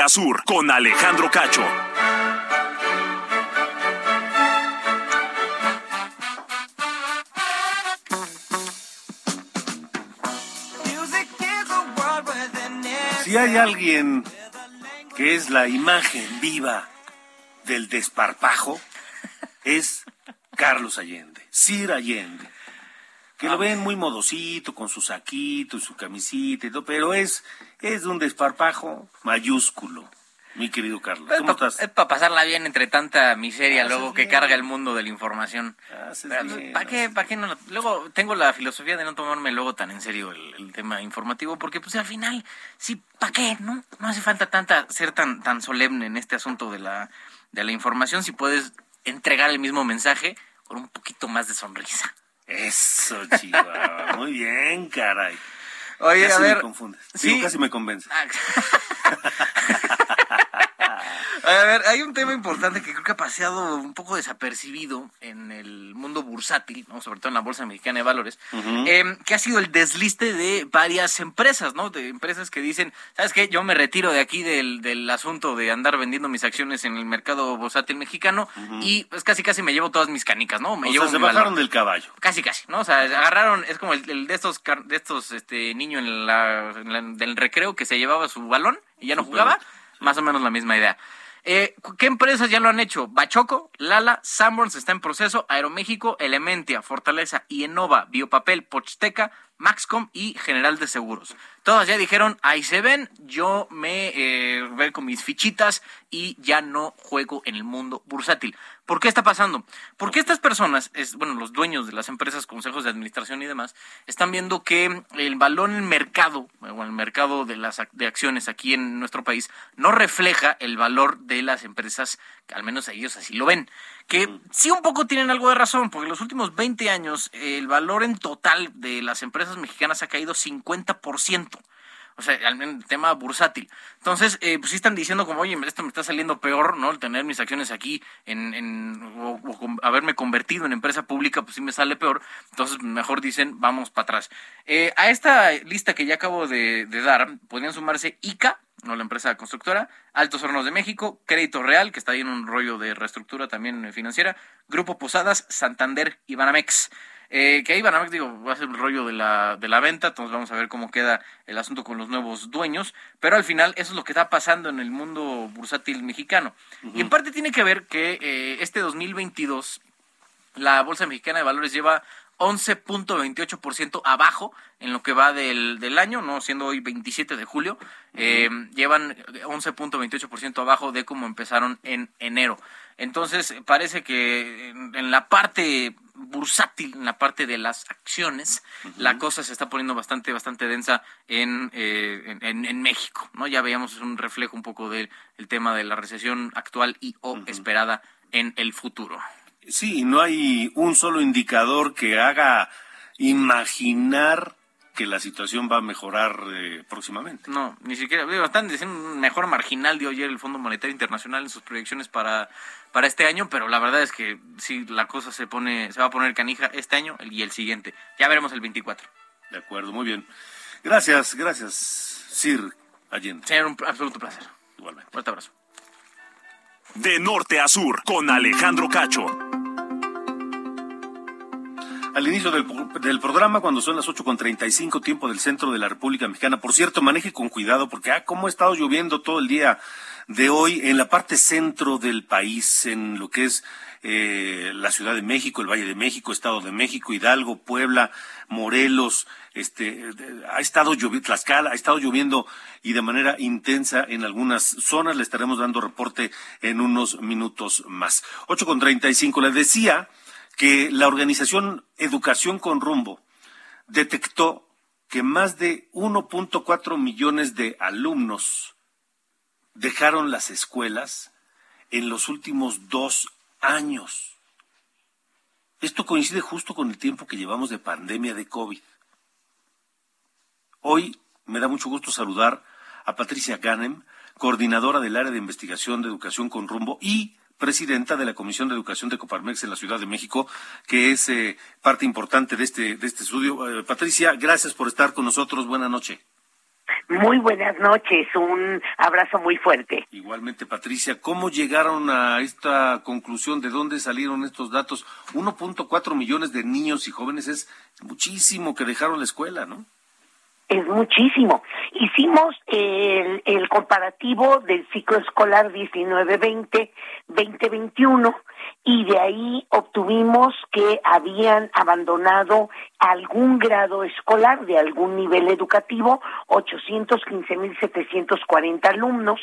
Norte 0.00 0.02
a 0.02 0.08
sur, 0.08 0.44
con 0.44 0.70
Alejandro 0.70 1.30
Cacho. 1.30 1.64
Si 13.24 13.36
hay 13.36 13.56
alguien 13.56 14.24
que 15.16 15.34
es 15.34 15.50
la 15.50 15.68
imagen 15.68 16.40
viva 16.40 16.88
del 17.64 17.88
desparpajo, 17.88 18.80
es 19.64 20.04
Carlos 20.56 20.98
Allende, 20.98 21.46
Sir 21.50 21.92
Allende. 21.92 22.48
Que 23.36 23.48
lo 23.48 23.56
ven 23.56 23.78
muy 23.78 23.96
modosito, 23.96 24.74
con 24.74 24.88
su 24.88 25.00
saquito 25.00 25.76
y 25.76 25.80
su 25.80 25.94
camisita 25.94 26.66
y 26.66 26.70
todo, 26.70 26.84
pero 26.84 27.14
es, 27.14 27.42
es 27.80 28.04
un 28.04 28.18
desparpajo 28.18 29.08
mayúsculo, 29.22 30.08
mi 30.54 30.68
querido 30.68 31.00
Carlos. 31.00 31.30
¿Cómo 31.38 31.52
estás? 31.52 31.80
Es 31.80 31.88
para 31.90 32.08
pasarla 32.08 32.44
bien 32.44 32.66
entre 32.66 32.86
tanta 32.86 33.34
miseria 33.36 33.82
Haces 33.84 33.96
luego 33.96 34.14
que 34.14 34.22
bien. 34.22 34.30
carga 34.30 34.54
el 34.54 34.62
mundo 34.62 34.94
de 34.94 35.02
la 35.04 35.08
información. 35.08 35.76
Bien, 36.24 36.72
¿Para 36.72 36.84
qué, 36.86 37.08
para 37.10 37.26
qué 37.26 37.36
no? 37.36 37.56
Luego 37.68 38.10
tengo 38.12 38.34
la 38.34 38.52
filosofía 38.52 38.96
de 38.96 39.04
no 39.04 39.14
tomarme 39.14 39.52
luego 39.52 39.74
tan 39.74 39.90
en 39.90 40.00
serio 40.00 40.32
el, 40.32 40.54
el 40.58 40.72
tema 40.72 41.00
informativo, 41.02 41.56
porque 41.58 41.80
pues 41.80 41.94
al 41.96 42.04
final, 42.04 42.44
sí, 42.78 43.00
¿para 43.18 43.32
qué? 43.32 43.56
No, 43.60 43.82
no 43.98 44.08
hace 44.08 44.20
falta 44.20 44.46
tanta 44.46 44.86
ser 44.90 45.12
tan 45.12 45.42
tan 45.42 45.62
solemne 45.62 46.06
en 46.06 46.16
este 46.16 46.36
asunto 46.36 46.70
de 46.70 46.80
la 46.80 47.10
de 47.52 47.64
la 47.64 47.72
información 47.72 48.22
si 48.22 48.32
puedes 48.32 48.72
entregar 49.04 49.50
el 49.50 49.58
mismo 49.58 49.84
mensaje 49.84 50.36
con 50.64 50.78
un 50.78 50.88
poquito 50.88 51.26
más 51.28 51.48
de 51.48 51.54
sonrisa. 51.54 52.14
Eso, 52.46 53.16
Chihuahua. 53.38 54.14
Muy 54.16 54.32
bien, 54.32 54.88
caray. 54.88 55.38
Oye, 56.00 56.28
casi 56.28 56.36
a 56.36 56.38
ver, 56.40 56.56
me 56.56 56.62
confundes. 56.62 57.00
sí. 57.14 57.28
Digo, 57.28 57.42
casi 57.44 57.58
me 57.58 57.70
convence. 57.70 58.08
A 61.44 61.64
ver, 61.64 61.82
hay 61.86 62.02
un 62.02 62.12
tema 62.14 62.32
importante 62.32 62.82
que 62.82 62.92
creo 62.92 63.02
que 63.04 63.12
ha 63.12 63.16
paseado 63.16 63.76
un 63.76 63.94
poco 63.94 64.16
desapercibido 64.16 65.10
en 65.20 65.52
el 65.52 65.94
mundo 65.94 66.22
bursátil, 66.22 66.84
¿no? 66.88 67.00
sobre 67.00 67.20
todo 67.20 67.28
en 67.28 67.34
la 67.34 67.40
Bolsa 67.40 67.66
Mexicana 67.66 67.98
de 67.98 68.02
Valores, 68.02 68.38
eh, 68.86 69.16
que 69.24 69.34
ha 69.34 69.38
sido 69.38 69.58
el 69.58 69.72
desliste 69.72 70.32
de 70.32 70.66
varias 70.70 71.18
empresas, 71.20 71.74
¿no? 71.74 71.90
De 71.90 72.08
empresas 72.08 72.50
que 72.50 72.60
dicen, 72.60 72.92
¿sabes 73.16 73.32
qué? 73.32 73.48
Yo 73.48 73.62
me 73.62 73.74
retiro 73.74 74.12
de 74.12 74.20
aquí 74.20 74.42
del, 74.42 74.82
del 74.82 75.08
asunto 75.08 75.56
de 75.56 75.70
andar 75.70 75.96
vendiendo 75.98 76.28
mis 76.28 76.44
acciones 76.44 76.84
en 76.84 76.96
el 76.96 77.04
mercado 77.06 77.56
bursátil 77.56 77.96
mexicano 77.96 78.48
y 78.82 79.04
pues 79.04 79.24
casi 79.24 79.42
casi 79.42 79.62
me 79.62 79.72
llevo 79.72 79.90
todas 79.90 80.08
mis 80.08 80.24
canicas, 80.24 80.60
¿no? 80.60 80.76
Me 80.76 80.88
o 80.88 80.92
llevo 80.92 81.04
sea, 81.06 81.12
se 81.12 81.18
valor. 81.18 81.34
bajaron 81.34 81.54
del 81.54 81.68
caballo. 81.70 82.12
Casi, 82.20 82.42
casi, 82.42 82.64
¿no? 82.68 82.80
O 82.80 82.84
sea, 82.84 83.00
agarraron, 83.00 83.64
es 83.68 83.78
como 83.78 83.94
el, 83.94 84.08
el 84.10 84.26
de 84.26 84.34
estos, 84.34 84.60
de 84.84 84.96
estos, 84.96 85.32
este, 85.32 85.74
niño 85.74 85.98
en 85.98 86.26
la, 86.26 86.70
en 86.76 86.92
la- 86.92 87.02
del 87.02 87.36
recreo 87.36 87.74
que 87.76 87.86
se 87.86 87.98
llevaba 87.98 88.28
su 88.28 88.46
balón 88.48 88.78
y 89.00 89.06
ya 89.08 89.16
no 89.16 89.24
jugaba. 89.24 89.58
Más 90.00 90.16
o 90.16 90.22
menos 90.22 90.40
la 90.40 90.48
misma 90.50 90.78
idea. 90.78 90.96
Eh, 91.44 91.74
¿Qué 91.98 92.06
empresas 92.06 92.50
ya 92.50 92.60
lo 92.60 92.68
han 92.68 92.80
hecho? 92.80 93.08
Bachoco, 93.08 93.70
Lala, 93.78 94.20
Sanborns 94.22 94.74
está 94.74 94.92
en 94.92 95.00
proceso, 95.00 95.46
Aeroméxico, 95.48 96.16
Elementia, 96.18 96.82
Fortaleza, 96.82 97.44
Ienova, 97.48 98.06
Biopapel, 98.10 98.64
Pochsteca, 98.64 99.32
Maxcom 99.60 100.08
y 100.12 100.34
General 100.38 100.78
de 100.78 100.88
Seguros. 100.88 101.36
Todas 101.62 101.86
ya 101.86 101.98
dijeron, 101.98 102.38
ahí 102.42 102.62
se 102.62 102.80
ven, 102.80 103.10
yo 103.18 103.68
me 103.70 104.10
eh, 104.14 104.90
con 104.92 105.04
mis 105.04 105.22
fichitas 105.22 105.82
y 106.10 106.34
ya 106.40 106.62
no 106.62 106.94
juego 106.96 107.42
en 107.44 107.54
el 107.54 107.64
mundo 107.64 108.02
bursátil. 108.06 108.56
¿Por 108.86 108.98
qué 108.98 109.08
está 109.08 109.22
pasando? 109.22 109.64
Porque 109.98 110.18
estas 110.18 110.40
personas, 110.40 110.90
es, 110.94 111.14
bueno, 111.14 111.34
los 111.34 111.52
dueños 111.52 111.86
de 111.86 111.92
las 111.92 112.08
empresas, 112.08 112.46
consejos 112.46 112.84
de 112.84 112.90
administración 112.90 113.42
y 113.42 113.46
demás, 113.46 113.76
están 114.06 114.32
viendo 114.32 114.64
que 114.64 115.04
el 115.16 115.36
valor 115.36 115.70
en 115.70 115.76
el 115.76 115.82
mercado, 115.82 116.48
o 116.60 116.82
el 116.82 116.90
mercado 116.90 117.44
de 117.44 117.56
las 117.56 117.80
de 117.92 118.06
acciones 118.06 118.48
aquí 118.48 118.72
en 118.72 118.98
nuestro 118.98 119.22
país, 119.22 119.50
no 119.76 119.92
refleja 119.92 120.56
el 120.58 120.78
valor 120.78 121.18
de 121.20 121.42
las 121.42 121.64
empresas, 121.64 122.18
al 122.52 122.64
menos 122.64 122.88
ellos 122.88 123.16
así 123.16 123.34
lo 123.34 123.44
ven. 123.44 123.70
Que 124.10 124.28
sí 124.50 124.72
un 124.72 124.82
poco 124.82 125.06
tienen 125.06 125.30
algo 125.30 125.50
de 125.50 125.54
razón, 125.54 125.88
porque 125.88 126.06
en 126.06 126.10
los 126.10 126.20
últimos 126.20 126.56
20 126.56 126.90
años 126.90 127.30
el 127.32 127.68
valor 127.68 128.02
en 128.02 128.18
total 128.18 128.72
de 128.74 129.02
las 129.02 129.22
empresas 129.22 129.56
mexicanas 129.56 130.02
ha 130.02 130.08
caído 130.08 130.34
50%. 130.34 131.60
O 132.16 132.22
sea, 132.22 132.34
el 132.34 132.84
tema 132.86 133.12
bursátil. 133.12 133.70
Entonces, 133.98 134.36
eh, 134.40 134.58
pues 134.58 134.70
sí 134.70 134.76
están 134.76 134.96
diciendo 134.96 135.26
como, 135.26 135.42
oye, 135.42 135.56
esto 135.64 135.82
me 135.82 135.88
está 135.88 136.02
saliendo 136.02 136.40
peor, 136.40 136.76
¿no? 136.76 136.90
El 136.90 136.98
tener 136.98 137.22
mis 137.22 137.38
acciones 137.38 137.70
aquí 137.70 138.02
en, 138.26 138.52
en 138.52 139.00
o, 139.16 139.40
haberme 139.82 140.16
convertido 140.16 140.66
en 140.66 140.72
empresa 140.72 141.04
pública, 141.04 141.42
pues 141.42 141.54
sí 141.54 141.60
me 141.60 141.70
sale 141.70 141.94
peor. 141.94 142.20
Entonces, 142.50 142.82
mejor 142.82 143.20
dicen, 143.20 143.60
vamos 143.60 143.90
para 143.90 144.02
atrás. 144.02 144.30
Eh, 144.66 144.92
a 144.96 145.08
esta 145.10 145.52
lista 145.52 145.94
que 145.94 146.04
ya 146.04 146.16
acabo 146.16 146.48
de, 146.48 146.84
de 146.86 147.00
dar, 147.00 147.38
podrían 147.46 147.72
sumarse 147.72 148.18
ICA, 148.22 148.58
no 148.84 148.96
la 148.96 149.02
empresa 149.02 149.36
constructora, 149.36 149.88
Altos 150.12 150.42
Hornos 150.42 150.64
de 150.64 150.70
México, 150.70 151.20
Crédito 151.26 151.62
Real, 151.62 151.92
que 151.92 151.98
está 151.98 152.12
ahí 152.12 152.20
en 152.20 152.28
un 152.28 152.46
rollo 152.46 152.78
de 152.78 152.94
reestructura 152.94 153.48
también 153.48 153.92
financiera, 153.92 154.36
Grupo 154.68 154.98
Posadas, 154.98 155.46
Santander 155.48 156.18
y 156.26 156.34
Banamex. 156.34 156.90
Eh, 157.32 157.62
que 157.64 157.74
ahí 157.74 157.82
Banamex, 157.82 158.10
digo, 158.10 158.42
va 158.42 158.54
a 158.54 158.56
ser 158.56 158.68
el 158.68 158.76
rollo 158.76 159.04
de 159.06 159.12
la, 159.12 159.56
de 159.56 159.68
la 159.68 159.78
venta, 159.78 160.08
entonces 160.08 160.32
vamos 160.32 160.50
a 160.50 160.56
ver 160.56 160.68
cómo 160.68 160.90
queda 160.90 161.20
el 161.46 161.58
asunto 161.58 161.84
con 161.84 161.96
los 161.96 162.08
nuevos 162.08 162.50
dueños, 162.50 162.92
pero 163.20 163.36
al 163.36 163.44
final 163.44 163.72
eso 163.76 163.92
es 163.92 163.96
lo 163.96 164.02
que 164.02 164.12
está 164.12 164.28
pasando 164.28 164.68
en 164.68 164.80
el 164.80 164.90
mundo 164.90 165.48
bursátil 165.52 166.02
mexicano. 166.02 166.54
Y 166.94 167.00
en 167.00 167.08
parte 167.08 167.30
tiene 167.30 167.52
que 167.52 167.62
ver 167.62 167.86
que 167.86 168.18
eh, 168.20 168.56
este 168.60 168.80
2022 168.80 169.80
la 170.56 170.82
Bolsa 170.82 171.06
Mexicana 171.06 171.38
de 171.38 171.44
Valores 171.44 171.72
lleva 171.72 172.02
11.28% 172.40 174.00
abajo 174.04 174.52
en 174.80 174.92
lo 174.92 175.02
que 175.02 175.12
va 175.12 175.32
del, 175.34 175.78
del, 175.78 175.98
año, 175.98 176.22
no 176.22 176.40
siendo 176.40 176.66
hoy 176.66 176.80
27 176.80 177.36
de 177.36 177.44
julio, 177.44 177.78
eh, 178.14 178.48
llevan 178.74 179.14
11.28% 179.16 180.58
abajo 180.58 180.90
de 180.90 181.04
cómo 181.04 181.26
empezaron 181.26 181.78
en 181.82 182.08
enero. 182.18 182.58
Entonces, 182.96 183.54
parece 183.66 184.02
que 184.02 184.70
en, 184.70 185.10
la 185.10 185.28
parte 185.28 185.94
bursátil, 186.14 186.94
en 186.94 187.04
la 187.04 187.18
parte 187.18 187.46
de 187.46 187.58
las 187.58 187.88
acciones, 187.90 188.62
la 188.96 189.18
cosa 189.18 189.42
se 189.42 189.52
está 189.52 189.68
poniendo 189.68 189.94
bastante, 189.94 190.32
bastante 190.32 190.66
densa 190.66 191.02
en, 191.28 191.70
eh, 191.74 192.38
en, 192.40 192.82
México, 192.82 193.30
¿no? 193.34 193.46
Ya 193.46 193.62
veíamos 193.62 193.98
un 194.00 194.18
reflejo 194.18 194.56
un 194.56 194.62
poco 194.62 194.88
del 194.88 195.10
tema 195.48 195.74
de 195.74 195.84
la 195.84 195.96
recesión 195.96 196.52
actual 196.54 196.96
y 197.00 197.16
o 197.20 197.38
esperada 197.46 198.02
en 198.32 198.54
el 198.56 198.72
futuro. 198.72 199.18
Sí, 199.70 200.04
no 200.04 200.20
hay 200.20 200.72
un 200.74 200.94
solo 200.94 201.20
indicador 201.20 201.94
que 201.94 202.18
haga 202.18 202.68
imaginar 203.18 204.56
que 204.94 205.06
la 205.06 205.20
situación 205.20 205.68
va 205.70 205.78
a 205.78 205.80
mejorar 205.80 206.40
eh, 206.52 206.84
próximamente. 206.88 207.50
No, 207.50 207.76
ni 207.82 207.96
siquiera. 207.96 208.26
Están 208.44 208.68
diciendo 208.68 208.94
un 208.94 209.20
mejor 209.20 209.46
marginal 209.46 209.98
de 209.98 210.08
ayer 210.08 210.28
el 210.28 210.38
Fondo 210.38 210.58
Monetario 210.58 210.92
Internacional 210.92 211.44
en 211.44 211.48
sus 211.48 211.62
proyecciones 211.62 212.08
para, 212.08 212.50
para 212.92 213.06
este 213.06 213.26
año, 213.26 213.48
pero 213.48 213.68
la 213.68 213.78
verdad 213.78 214.02
es 214.02 214.12
que 214.12 214.38
sí, 214.58 214.84
la 214.88 215.06
cosa 215.06 215.32
se 215.32 215.46
pone 215.46 215.92
se 215.92 216.00
va 216.00 216.06
a 216.06 216.10
poner 216.10 216.34
canija 216.34 216.66
este 216.66 216.96
año 216.96 217.16
y 217.20 217.42
el 217.42 217.50
siguiente. 217.50 217.94
Ya 218.18 218.28
veremos 218.28 218.52
el 218.52 218.60
24. 218.60 219.08
De 219.52 219.58
acuerdo, 219.58 219.92
muy 219.92 220.04
bien. 220.04 220.26
Gracias, 220.82 221.34
gracias, 221.34 221.74
Sir 221.74 222.60
Allende. 223.10 223.46
Señor, 223.46 223.66
un 223.66 223.76
absoluto 223.86 224.18
placer. 224.18 224.42
Igualmente. 224.76 225.10
Fuerte 225.12 225.30
abrazo. 225.30 225.52
De 226.94 227.20
norte 227.20 227.60
a 227.60 227.68
sur, 227.68 228.02
con 228.04 228.28
Alejandro 228.28 228.88
Cacho 228.88 229.39
al 232.14 232.26
inicio 232.26 232.50
del, 232.50 233.20
programa, 233.20 233.60
cuando 233.60 233.80
son 233.80 233.96
las 233.96 234.08
ocho 234.08 234.24
con 234.24 234.38
cinco, 234.70 235.00
tiempo 235.00 235.28
del 235.28 235.38
centro 235.38 235.72
de 235.72 235.78
la 235.78 235.88
República 235.88 236.26
Mexicana. 236.28 236.60
Por 236.60 236.72
cierto, 236.72 237.02
maneje 237.02 237.32
con 237.32 237.48
cuidado 237.48 237.88
porque, 237.88 238.10
ah, 238.10 238.24
cómo 238.24 238.46
ha 238.46 238.50
estado 238.50 238.74
lloviendo 238.74 239.20
todo 239.20 239.38
el 239.38 239.48
día 239.48 239.78
de 240.26 240.50
hoy 240.50 240.80
en 240.84 240.96
la 240.96 241.08
parte 241.08 241.36
centro 241.36 241.98
del 241.98 242.24
país, 242.24 242.86
en 242.86 243.18
lo 243.18 243.28
que 243.28 243.44
es 243.44 243.64
eh, 244.02 244.72
la 244.74 244.90
Ciudad 244.90 245.14
de 245.14 245.22
México, 245.22 245.60
el 245.60 245.68
Valle 245.68 245.84
de 245.84 245.94
México, 245.94 246.32
Estado 246.32 246.60
de 246.60 246.72
México, 246.72 247.12
Hidalgo, 247.12 247.58
Puebla, 247.58 248.10
Morelos, 248.48 249.26
este, 249.54 250.04
ha 250.50 250.60
estado 250.60 250.94
lloviendo, 250.94 251.26
Tlaxcala, 251.26 251.70
ha 251.70 251.74
estado 251.74 251.98
lloviendo 251.98 252.46
y 252.82 252.92
de 252.92 253.02
manera 253.02 253.36
intensa 253.38 254.04
en 254.08 254.24
algunas 254.24 254.62
zonas. 254.62 255.16
Le 255.16 255.22
estaremos 255.22 255.58
dando 255.58 255.80
reporte 255.80 256.30
en 256.62 256.80
unos 256.80 257.20
minutos 257.20 257.84
más. 257.88 258.24
Ocho 258.46 258.66
con 258.66 258.80
cinco. 259.12 259.40
Les 259.40 259.54
decía 259.54 260.08
que 260.60 260.90
la 260.90 261.08
organización 261.08 261.86
Educación 261.96 262.58
con 262.58 262.82
Rumbo 262.82 263.18
detectó 263.86 264.68
que 265.08 265.22
más 265.22 265.56
de 265.56 265.90
1.4 265.92 266.98
millones 266.98 267.54
de 267.54 267.78
alumnos 267.80 268.74
dejaron 269.72 270.30
las 270.30 270.50
escuelas 270.50 271.32
en 271.90 272.10
los 272.10 272.28
últimos 272.28 272.90
dos 272.90 273.28
años. 273.62 274.36
Esto 275.80 276.04
coincide 276.04 276.42
justo 276.42 276.74
con 276.74 276.90
el 276.90 276.98
tiempo 276.98 277.26
que 277.26 277.38
llevamos 277.38 277.70
de 277.70 277.78
pandemia 277.78 278.34
de 278.34 278.46
COVID. 278.46 278.82
Hoy 280.82 281.18
me 281.46 281.60
da 281.60 281.68
mucho 281.68 281.88
gusto 281.88 282.10
saludar 282.10 282.62
a 283.06 283.16
Patricia 283.16 283.56
Ganem, 283.56 284.02
coordinadora 284.34 285.00
del 285.00 285.16
área 285.16 285.32
de 285.32 285.38
investigación 285.38 286.02
de 286.02 286.08
educación 286.08 286.50
con 286.50 286.68
rumbo 286.68 286.98
y 287.00 287.39
presidenta 287.60 288.16
de 288.16 288.24
la 288.24 288.34
Comisión 288.34 288.68
de 288.68 288.74
Educación 288.74 289.10
de 289.10 289.18
Coparmex 289.18 289.62
en 289.62 289.70
la 289.70 289.76
Ciudad 289.76 290.00
de 290.00 290.06
México, 290.06 290.48
que 290.88 291.12
es 291.12 291.28
eh, 291.28 291.56
parte 291.80 292.04
importante 292.04 292.56
de 292.56 292.64
este, 292.64 292.96
de 292.96 293.06
este 293.06 293.22
estudio. 293.22 293.68
Eh, 293.68 293.84
Patricia, 293.84 294.32
gracias 294.34 294.74
por 294.74 294.88
estar 294.88 295.12
con 295.12 295.24
nosotros. 295.24 295.68
Buenas 295.68 295.90
noches. 295.90 296.18
Muy 297.08 297.38
buenas 297.38 297.78
noches, 297.78 298.28
un 298.36 298.80
abrazo 298.96 299.38
muy 299.38 299.56
fuerte. 299.56 300.06
Igualmente, 300.12 300.64
Patricia, 300.64 301.20
¿cómo 301.20 301.50
llegaron 301.50 302.08
a 302.08 302.40
esta 302.40 303.02
conclusión? 303.04 303.60
¿De 303.60 303.68
dónde 303.68 303.98
salieron 303.98 304.44
estos 304.44 304.70
datos? 304.70 305.04
1.4 305.34 306.14
millones 306.14 306.52
de 306.52 306.64
niños 306.64 307.08
y 307.08 307.10
jóvenes 307.10 307.48
es 307.48 307.68
muchísimo 308.00 308.74
que 308.74 308.84
dejaron 308.84 309.18
la 309.18 309.24
escuela, 309.24 309.66
¿no? 309.66 309.86
Es 310.70 310.86
muchísimo. 310.86 311.62
Hicimos 311.92 312.56
el, 312.68 313.68
comparativo 313.68 314.60
del 314.60 314.86
ciclo 314.92 315.18
escolar 315.18 315.70
19-20, 315.72 316.90
2021 317.28 318.34
y 318.84 319.04
de 319.04 319.18
ahí 319.18 319.66
obtuvimos 319.70 320.54
que 320.70 321.00
habían 321.04 321.70
abandonado 321.74 322.70
algún 322.98 323.58
grado 323.58 324.04
escolar 324.04 324.64
de 324.66 324.78
algún 324.78 325.16
nivel 325.16 325.48
educativo, 325.48 326.22
815.740 326.48 328.88
alumnos, 328.88 329.40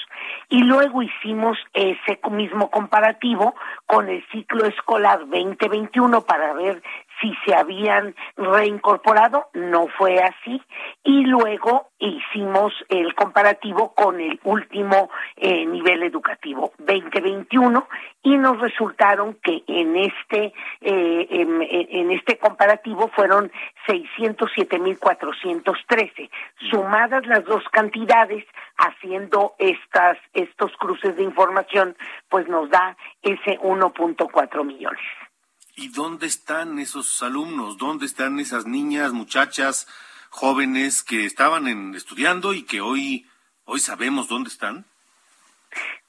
y 0.50 0.64
luego 0.64 1.04
hicimos 1.04 1.58
ese 1.74 2.20
mismo 2.32 2.72
comparativo 2.72 3.54
con 3.86 4.10
el 4.10 4.26
ciclo 4.32 4.66
escolar 4.66 5.20
2021 5.20 6.22
para 6.22 6.54
ver 6.54 6.82
si 7.22 7.34
se 7.46 7.56
habían 7.56 8.14
reincorporado, 8.36 9.48
no 9.54 9.88
fue 9.88 10.20
así, 10.20 10.62
y 11.04 11.24
luego 11.24 11.88
hicimos 12.00 12.74
el 12.90 13.16
comparativo 13.16 13.94
con 13.94 14.20
el 14.22 14.40
último 14.44 15.10
eh, 15.36 15.66
nivel 15.66 16.04
educativo 16.04 16.74
2021 16.78 17.88
y 18.24 18.38
nos 18.38 18.60
resultaron 18.60 19.36
que 19.42 19.64
en 19.68 19.96
este 19.96 20.54
eh, 20.82 21.28
en, 21.32 22.12
este 22.12 22.38
comparativo 22.38 23.10
fueron 23.16 23.50
607.413 23.88 26.30
sumadas 26.70 27.26
las 27.26 27.44
dos 27.46 27.64
cantidades 27.72 28.46
haciendo 28.78 29.56
estas 29.58 30.20
estos 30.34 30.72
cruces 30.78 31.16
de 31.16 31.24
información 31.24 31.98
pues 32.30 32.48
nos 32.48 32.70
da 32.70 32.96
ese 33.24 33.58
1.4 33.60 34.64
millones 34.64 35.02
¿Y 35.80 35.90
dónde 35.90 36.26
están 36.26 36.80
esos 36.80 37.22
alumnos? 37.22 37.78
¿Dónde 37.78 38.08
están 38.08 38.40
esas 38.40 38.66
niñas, 38.66 39.14
muchachas, 39.14 39.88
jóvenes 40.32 41.04
que 41.04 41.24
estaban 41.24 41.68
en, 41.68 41.94
estudiando 41.94 42.56
y 42.56 42.64
que 42.64 42.82
hoy, 42.82 43.28
hoy 43.66 43.80
sabemos 43.80 44.28
dónde 44.28 44.50
están? 44.50 44.88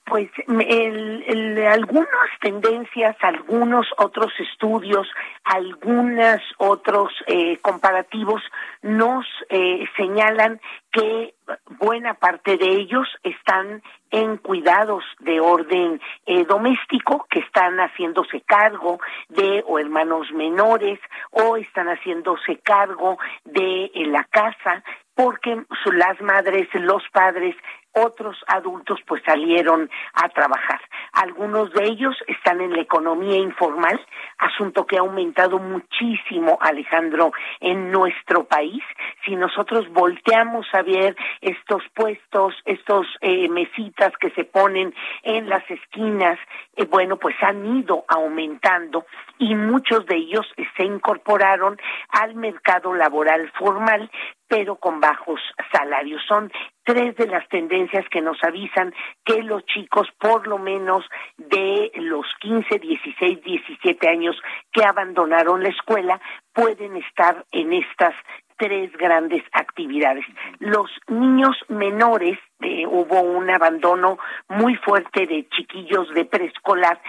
Pues 0.09 0.31
el, 0.49 1.66
algunas 1.66 2.09
tendencias, 2.40 3.16
algunos 3.21 3.87
otros 3.99 4.33
estudios, 4.38 5.07
algunos 5.44 6.40
otros 6.57 7.12
eh, 7.27 7.59
comparativos 7.59 8.42
nos 8.83 9.27
eh, 9.51 9.85
señalan 9.97 10.61
que 10.92 11.35
buena 11.79 12.14
parte 12.14 12.57
de 12.57 12.68
ellos 12.68 13.07
están 13.23 13.83
en 14.11 14.38
cuidados 14.38 15.05
de 15.21 15.40
orden 15.40 16.01
eh, 16.27 16.44
doméstico, 16.47 17.27
que 17.29 17.40
están 17.40 17.77
haciéndose 17.79 18.40
cargo 18.42 18.99
de 19.29 19.62
o 19.66 19.79
hermanos 19.79 20.31
menores 20.33 20.99
o 21.31 21.57
están 21.57 21.88
haciéndose 21.88 22.59
cargo 22.59 23.18
de 23.44 23.90
la 24.07 24.25
casa, 24.25 24.83
porque 25.15 25.65
las 25.92 26.21
madres, 26.21 26.69
los 26.75 27.02
padres 27.13 27.56
otros 27.99 28.37
adultos 28.46 29.01
pues 29.07 29.23
salieron 29.25 29.90
a 30.15 30.29
trabajar. 30.29 30.81
Algunos 31.13 31.73
de 31.73 31.85
ellos 31.85 32.17
están 32.27 32.61
en 32.61 32.73
la 32.73 32.81
economía 32.81 33.37
informal, 33.37 34.01
asunto 34.38 34.87
que 34.87 34.96
ha 34.96 35.01
aumentado 35.01 35.59
muchísimo, 35.59 36.59
Alejandro, 36.61 37.33
en 37.61 37.90
nuestro 37.90 38.44
país. 38.44 38.83
Si 39.25 39.37
nosotros 39.37 39.88
volteamos 39.92 40.67
a 40.73 40.83
ver 40.83 41.17
estos 41.40 41.83
puestos, 41.94 42.55
estos 42.65 43.07
eh, 43.21 43.49
mesitas 43.49 44.13
que 44.21 44.31
se 44.31 44.44
ponen 44.44 44.94
en 45.23 45.49
las 45.49 45.69
esquinas, 45.71 46.38
eh, 46.77 46.87
bueno, 46.87 47.17
pues 47.17 47.37
han 47.42 47.79
ido 47.79 48.05
aumentando 48.09 49.07
y 49.38 49.55
muchos 49.55 50.07
de 50.07 50.17
ellos 50.17 50.46
se 50.77 50.85
incorporaron 50.85 51.79
al 52.11 52.35
mercado 52.35 52.94
laboral 52.94 53.51
formal 53.59 54.11
pero 54.49 54.77
con 54.77 55.01
bajos 55.01 55.40
salarios. 55.71 56.23
Son 56.27 56.51
tres 56.89 57.15
de 57.17 57.27
las 57.27 57.47
tendencias 57.51 58.09
que 58.09 58.23
nos 58.23 58.43
avisan 58.43 58.95
que 59.23 59.43
los 59.43 59.63
chicos, 59.67 60.09
por 60.19 60.47
lo 60.47 60.57
menos 60.57 61.05
de 61.37 61.93
los 61.97 62.25
15, 62.41 62.79
16, 62.79 63.43
17 63.43 64.09
años 64.09 64.35
que 64.73 64.87
abandonaron 64.87 65.63
la 65.63 65.69
escuela, 65.69 66.19
pueden 66.55 66.97
estar 66.97 67.45
en 67.53 67.75
estas 67.75 68.15
tres 68.59 68.92
grandes 68.98 69.42
actividades. 69.52 70.25
Los 70.59 70.90
niños 71.06 71.56
menores, 71.69 72.38
eh, 72.61 72.87
hubo 72.87 73.23
un 73.23 73.48
abandono 73.48 74.19
muy 74.48 74.75
fuerte 74.77 75.27
de 75.27 75.48
chiquillos 75.48 76.13
de 76.13 76.25
preescolar, 76.25 77.00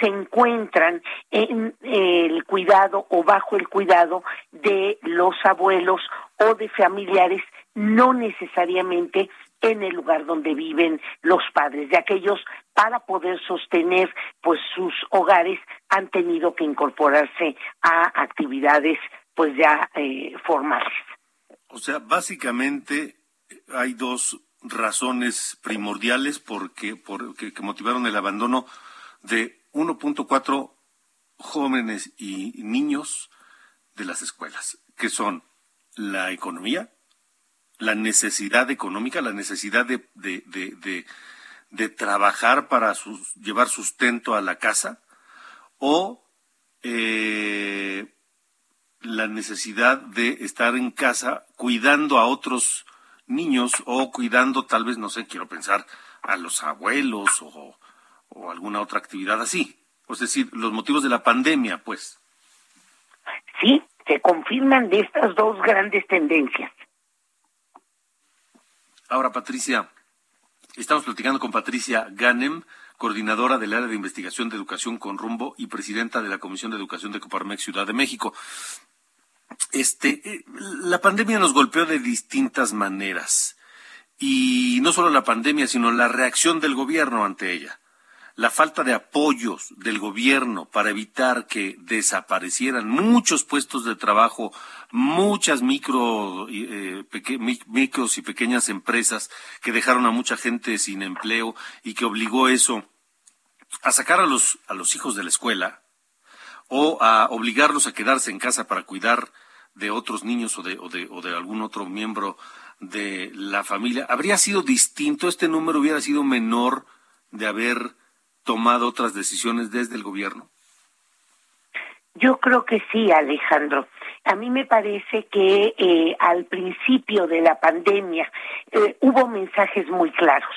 se 0.00 0.06
encuentran 0.06 1.02
en 1.30 1.74
el 1.82 2.44
cuidado 2.44 3.06
o 3.10 3.24
bajo 3.24 3.56
el 3.56 3.68
cuidado 3.68 4.22
de 4.52 4.98
los 5.02 5.34
abuelos 5.44 6.00
o 6.38 6.54
de 6.54 6.68
familiares, 6.68 7.42
no 7.74 8.12
necesariamente 8.12 9.28
en 9.60 9.82
el 9.82 9.94
lugar 9.94 10.26
donde 10.26 10.54
viven 10.54 11.00
los 11.22 11.42
padres, 11.52 11.88
de 11.88 11.96
aquellos 11.96 12.38
para 12.74 13.00
poder 13.00 13.40
sostener 13.46 14.12
pues 14.42 14.60
sus 14.74 14.92
hogares 15.10 15.58
han 15.88 16.08
tenido 16.08 16.54
que 16.54 16.64
incorporarse 16.64 17.56
a 17.82 18.22
actividades 18.22 18.98
pues 19.34 19.56
ya 19.56 19.90
eh, 19.94 20.34
formales. 20.46 20.92
O 21.68 21.78
sea, 21.78 21.98
básicamente 21.98 23.16
hay 23.68 23.94
dos 23.94 24.40
razones 24.62 25.58
primordiales 25.62 26.38
porque, 26.38 27.02
que 27.36 27.62
motivaron 27.62 28.06
el 28.06 28.16
abandono 28.16 28.66
de 29.22 29.60
1.4 29.72 30.72
jóvenes 31.36 32.12
y 32.16 32.62
niños 32.62 33.30
de 33.94 34.04
las 34.04 34.22
escuelas, 34.22 34.78
que 34.96 35.08
son 35.08 35.44
la 35.96 36.32
economía, 36.32 36.92
la 37.78 37.94
necesidad 37.94 38.70
económica, 38.70 39.20
la 39.20 39.32
necesidad 39.32 39.86
de, 39.86 40.08
de, 40.14 41.04
de, 41.70 41.88
trabajar 41.88 42.68
para 42.68 42.94
llevar 43.34 43.68
sustento 43.68 44.34
a 44.34 44.40
la 44.40 44.56
casa, 44.56 45.02
o 45.78 46.24
eh, 46.82 48.13
la 49.04 49.28
necesidad 49.28 49.98
de 49.98 50.38
estar 50.40 50.74
en 50.76 50.90
casa 50.90 51.44
cuidando 51.56 52.18
a 52.18 52.26
otros 52.26 52.84
niños 53.26 53.72
o 53.86 54.10
cuidando 54.10 54.66
tal 54.66 54.84
vez, 54.84 54.98
no 54.98 55.08
sé, 55.08 55.26
quiero 55.26 55.48
pensar, 55.48 55.86
a 56.22 56.36
los 56.36 56.62
abuelos 56.62 57.42
o, 57.42 57.78
o 58.28 58.50
alguna 58.50 58.80
otra 58.80 58.98
actividad 58.98 59.40
así. 59.40 59.78
Es 60.08 60.18
decir, 60.18 60.48
los 60.52 60.72
motivos 60.72 61.02
de 61.02 61.08
la 61.08 61.22
pandemia, 61.22 61.82
pues. 61.82 62.20
Sí, 63.60 63.82
se 64.06 64.20
confirman 64.20 64.88
de 64.90 65.00
estas 65.00 65.34
dos 65.34 65.60
grandes 65.62 66.06
tendencias. 66.06 66.70
Ahora, 69.08 69.32
Patricia, 69.32 69.88
estamos 70.76 71.04
platicando 71.04 71.38
con 71.38 71.50
Patricia 71.50 72.08
Ganem, 72.10 72.62
coordinadora 72.96 73.58
del 73.58 73.74
área 73.74 73.86
de 73.86 73.94
investigación 73.94 74.48
de 74.48 74.56
educación 74.56 74.98
con 74.98 75.18
rumbo 75.18 75.54
y 75.58 75.66
presidenta 75.66 76.22
de 76.22 76.28
la 76.28 76.38
Comisión 76.38 76.70
de 76.70 76.76
Educación 76.76 77.12
de 77.12 77.20
Coparmex 77.20 77.62
Ciudad 77.62 77.86
de 77.86 77.92
México. 77.92 78.34
Este, 79.72 80.20
eh, 80.24 80.44
la 80.82 81.00
pandemia 81.00 81.38
nos 81.38 81.52
golpeó 81.52 81.86
de 81.86 81.98
distintas 81.98 82.72
maneras. 82.72 83.56
Y 84.18 84.78
no 84.82 84.92
solo 84.92 85.10
la 85.10 85.24
pandemia, 85.24 85.66
sino 85.66 85.90
la 85.90 86.08
reacción 86.08 86.60
del 86.60 86.74
gobierno 86.74 87.24
ante 87.24 87.52
ella 87.52 87.80
la 88.36 88.50
falta 88.50 88.82
de 88.82 88.92
apoyos 88.92 89.68
del 89.76 89.98
gobierno 89.98 90.64
para 90.66 90.90
evitar 90.90 91.46
que 91.46 91.76
desaparecieran 91.78 92.88
muchos 92.88 93.44
puestos 93.44 93.84
de 93.84 93.94
trabajo, 93.94 94.52
muchas 94.90 95.62
micro, 95.62 96.48
eh, 96.50 97.04
micros 97.68 98.18
y 98.18 98.22
pequeñas 98.22 98.68
empresas 98.68 99.30
que 99.62 99.72
dejaron 99.72 100.06
a 100.06 100.10
mucha 100.10 100.36
gente 100.36 100.78
sin 100.78 101.02
empleo 101.02 101.54
y 101.84 101.94
que 101.94 102.04
obligó 102.04 102.48
eso 102.48 102.84
a 103.82 103.92
sacar 103.92 104.20
a 104.20 104.26
los, 104.26 104.58
a 104.66 104.74
los 104.74 104.94
hijos 104.96 105.14
de 105.14 105.22
la 105.22 105.28
escuela 105.28 105.82
o 106.68 106.98
a 107.02 107.28
obligarlos 107.30 107.86
a 107.86 107.94
quedarse 107.94 108.32
en 108.32 108.40
casa 108.40 108.66
para 108.66 108.82
cuidar 108.82 109.30
de 109.74 109.90
otros 109.90 110.24
niños 110.24 110.58
o 110.58 110.62
de, 110.62 110.78
o 110.78 110.88
de, 110.88 111.08
o 111.10 111.20
de 111.20 111.36
algún 111.36 111.62
otro 111.62 111.86
miembro 111.86 112.36
de 112.80 113.30
la 113.34 113.64
familia, 113.64 114.06
habría 114.08 114.36
sido 114.36 114.62
distinto, 114.62 115.28
este 115.28 115.48
número 115.48 115.80
hubiera 115.80 116.00
sido 116.00 116.22
menor 116.22 116.86
de 117.30 117.46
haber 117.46 117.78
tomado 118.44 118.88
otras 118.88 119.14
decisiones 119.14 119.70
desde 119.70 119.96
el 119.96 120.02
gobierno? 120.02 120.48
Yo 122.14 122.38
creo 122.38 122.64
que 122.64 122.80
sí, 122.92 123.10
Alejandro. 123.10 123.88
A 124.24 124.36
mí 124.36 124.48
me 124.48 124.64
parece 124.64 125.26
que 125.26 125.74
eh, 125.76 126.16
al 126.20 126.44
principio 126.44 127.26
de 127.26 127.40
la 127.40 127.58
pandemia 127.58 128.30
eh, 128.70 128.96
hubo 129.00 129.26
mensajes 129.26 129.88
muy 129.88 130.12
claros. 130.12 130.54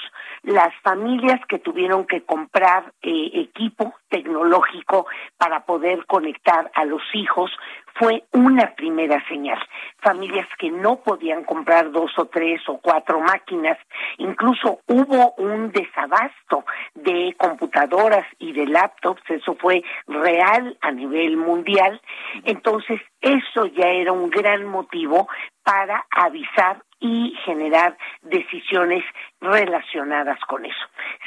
Las 0.48 0.74
familias 0.82 1.42
que 1.50 1.60
tuvieron 1.60 2.06
que 2.06 2.24
comprar 2.24 2.94
eh, 3.02 3.32
equipo 3.34 3.94
tecnológico 4.08 5.06
para 5.38 5.66
poder 5.66 6.06
conectar 6.06 6.72
a 6.74 6.86
los 6.86 7.02
hijos 7.14 7.52
fue 7.96 8.24
una 8.32 8.74
primera 8.76 9.22
señal. 9.28 9.60
Familias 10.00 10.48
que 10.58 10.72
no 10.72 11.02
podían 11.02 11.44
comprar 11.44 11.92
dos 11.92 12.18
o 12.18 12.28
tres 12.28 12.62
o 12.70 12.78
cuatro 12.78 13.20
máquinas, 13.20 13.78
incluso 14.20 14.80
hubo 14.88 15.34
un 15.34 15.70
desabasto 15.74 16.64
de 16.96 17.36
computadoras 17.38 18.26
y 18.40 18.54
de 18.54 18.68
laptops, 18.68 19.24
eso 19.28 19.54
fue 19.56 19.84
real 20.08 20.78
a 20.80 20.92
nivel 20.92 21.36
mundial. 21.36 22.00
Entonces, 22.46 23.02
eso 23.20 23.66
ya 23.66 23.90
era 23.90 24.14
un 24.14 24.30
gran 24.30 24.64
motivo 24.64 25.28
para 25.64 26.06
avisar 26.12 26.82
y 27.00 27.34
generar 27.46 27.98
decisiones 28.22 29.04
relacionadas 29.40 30.40
con 30.48 30.66
eso. 30.66 30.86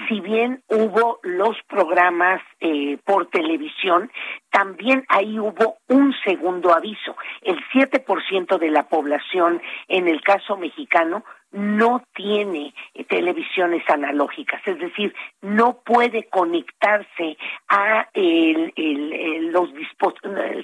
Si 0.08 0.20
bien 0.20 0.62
hubo 0.68 1.20
los 1.22 1.56
programas 1.68 2.42
eh, 2.60 2.98
por 3.04 3.26
televisión, 3.26 4.10
también 4.50 5.04
ahí 5.08 5.38
hubo 5.38 5.78
un 5.88 6.12
segundo 6.24 6.74
aviso. 6.74 7.16
El 7.42 7.58
7% 7.72 8.58
de 8.58 8.70
la 8.70 8.88
población, 8.88 9.62
en 9.88 10.08
el 10.08 10.20
caso 10.22 10.56
mexicano, 10.56 11.24
no 11.52 12.02
tiene 12.14 12.74
eh, 12.94 13.04
televisiones 13.04 13.82
analógicas, 13.88 14.60
es 14.66 14.78
decir, 14.78 15.14
no 15.40 15.78
puede 15.84 16.24
conectarse 16.24 17.36
a 17.68 18.08
los 18.14 19.70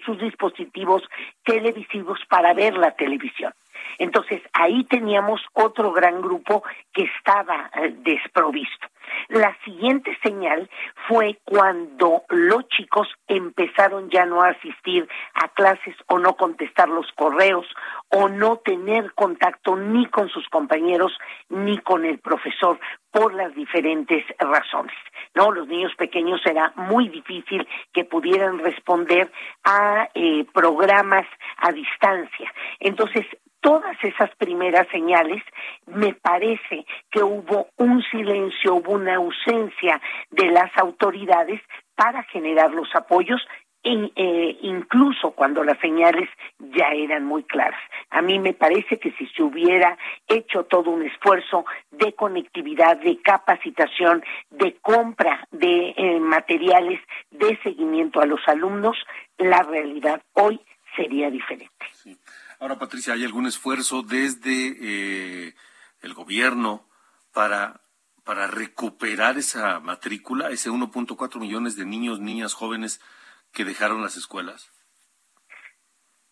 sus 0.04 0.18
dispositivos 0.20 1.02
televisivos 1.44 2.20
para 2.28 2.54
ver 2.54 2.76
la 2.76 2.92
televisión. 2.92 3.52
Entonces, 3.98 4.42
ahí 4.52 4.84
teníamos 4.84 5.40
otro 5.52 5.92
gran 5.92 6.20
grupo 6.20 6.62
que 6.92 7.04
estaba 7.04 7.70
eh, 7.74 7.94
desprovisto. 7.98 8.86
La 9.28 9.56
siguiente 9.64 10.16
señal 10.22 10.68
fue 11.08 11.38
cuando 11.44 12.22
los 12.28 12.68
chicos 12.68 13.08
empezaron 13.26 14.10
ya 14.10 14.24
no 14.24 14.42
a 14.42 14.50
asistir 14.50 15.08
a 15.34 15.48
clases 15.48 15.94
o 16.08 16.18
no 16.18 16.36
contestar 16.36 16.88
los 16.88 17.06
correos 17.12 17.66
o 18.10 18.28
no 18.28 18.56
tener 18.58 19.12
contacto 19.14 19.76
ni 19.76 20.06
con 20.06 20.28
sus 20.28 20.48
compañeros 20.48 21.16
ni 21.48 21.78
con 21.78 22.04
el 22.04 22.18
profesor 22.18 22.78
por 23.10 23.34
las 23.34 23.54
diferentes 23.54 24.24
razones. 24.38 24.94
No, 25.34 25.50
los 25.50 25.66
niños 25.68 25.94
pequeños 25.96 26.40
era 26.44 26.72
muy 26.76 27.08
difícil 27.08 27.66
que 27.92 28.04
pudieran 28.04 28.58
responder 28.58 29.30
a 29.64 30.08
eh, 30.14 30.44
programas 30.52 31.26
a 31.58 31.72
distancia. 31.72 32.52
Entonces, 32.80 33.26
todas 33.66 33.96
esas 34.04 34.30
primeras 34.36 34.86
señales, 34.92 35.42
me 35.86 36.14
parece 36.14 36.86
que 37.10 37.20
hubo 37.20 37.66
un 37.78 38.00
silencio, 38.12 38.76
hubo 38.76 38.92
una 38.92 39.16
ausencia 39.16 40.00
de 40.30 40.52
las 40.52 40.70
autoridades 40.76 41.60
para 41.96 42.22
generar 42.22 42.70
los 42.70 42.88
apoyos 42.94 43.42
e, 43.82 44.56
incluso 44.62 45.32
cuando 45.32 45.64
las 45.64 45.80
señales 45.80 46.28
ya 46.60 46.90
eran 46.94 47.24
muy 47.24 47.42
claras. 47.42 47.80
A 48.10 48.22
mí 48.22 48.38
me 48.38 48.54
parece 48.54 49.00
que 49.00 49.10
si 49.18 49.26
se 49.26 49.42
hubiera 49.42 49.98
hecho 50.28 50.62
todo 50.66 50.90
un 50.90 51.02
esfuerzo 51.02 51.64
de 51.90 52.12
conectividad, 52.12 52.96
de 52.98 53.20
capacitación, 53.20 54.22
de 54.48 54.76
compra 54.76 55.44
de 55.50 55.92
eh, 55.96 56.20
materiales 56.20 57.00
de 57.32 57.58
seguimiento 57.64 58.20
a 58.20 58.26
los 58.26 58.46
alumnos, 58.46 58.96
la 59.38 59.64
realidad 59.64 60.22
hoy 60.34 60.60
sería 60.94 61.30
diferente. 61.30 61.84
Ahora, 62.58 62.78
Patricia, 62.78 63.14
¿hay 63.14 63.24
algún 63.24 63.46
esfuerzo 63.46 64.02
desde 64.02 64.76
eh, 64.80 65.54
el 66.00 66.14
gobierno 66.14 66.86
para, 67.32 67.80
para 68.24 68.46
recuperar 68.46 69.36
esa 69.36 69.78
matrícula, 69.80 70.50
ese 70.50 70.70
1.4 70.70 71.38
millones 71.38 71.76
de 71.76 71.84
niños, 71.84 72.18
niñas, 72.20 72.54
jóvenes 72.54 73.00
que 73.52 73.64
dejaron 73.64 74.02
las 74.02 74.16
escuelas? 74.16 74.72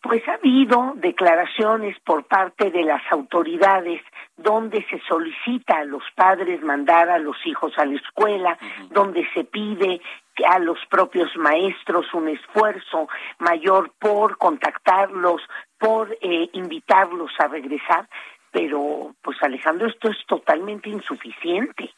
Pues 0.05 0.23
ha 0.29 0.35
habido 0.35 0.93
declaraciones 0.97 1.99
por 2.01 2.27
parte 2.27 2.71
de 2.71 2.85
las 2.85 3.01
autoridades 3.11 4.03
donde 4.37 4.85
se 4.91 5.01
solicita 5.09 5.79
a 5.79 5.85
los 5.85 6.03
padres 6.15 6.63
mandar 6.63 7.09
a 7.09 7.19
los 7.19 7.37
hijos 7.47 7.73
a 7.79 7.87
la 7.87 7.95
escuela, 7.95 8.59
donde 8.91 9.27
se 9.33 9.45
pide 9.45 10.03
a 10.47 10.59
los 10.59 10.79
propios 10.91 11.35
maestros 11.37 12.13
un 12.13 12.29
esfuerzo 12.29 13.09
mayor 13.39 13.93
por 13.99 14.37
contactarlos, 14.37 15.41
por 15.85 16.17
eh, 16.23 16.49
invitarlos 16.55 17.31
a 17.39 17.47
regresar, 17.47 18.09
pero 18.51 19.15
pues 19.21 19.37
Alejandro, 19.43 19.87
esto 19.87 20.09
es 20.09 20.17
totalmente 20.27 20.89
insuficiente. 20.89 21.91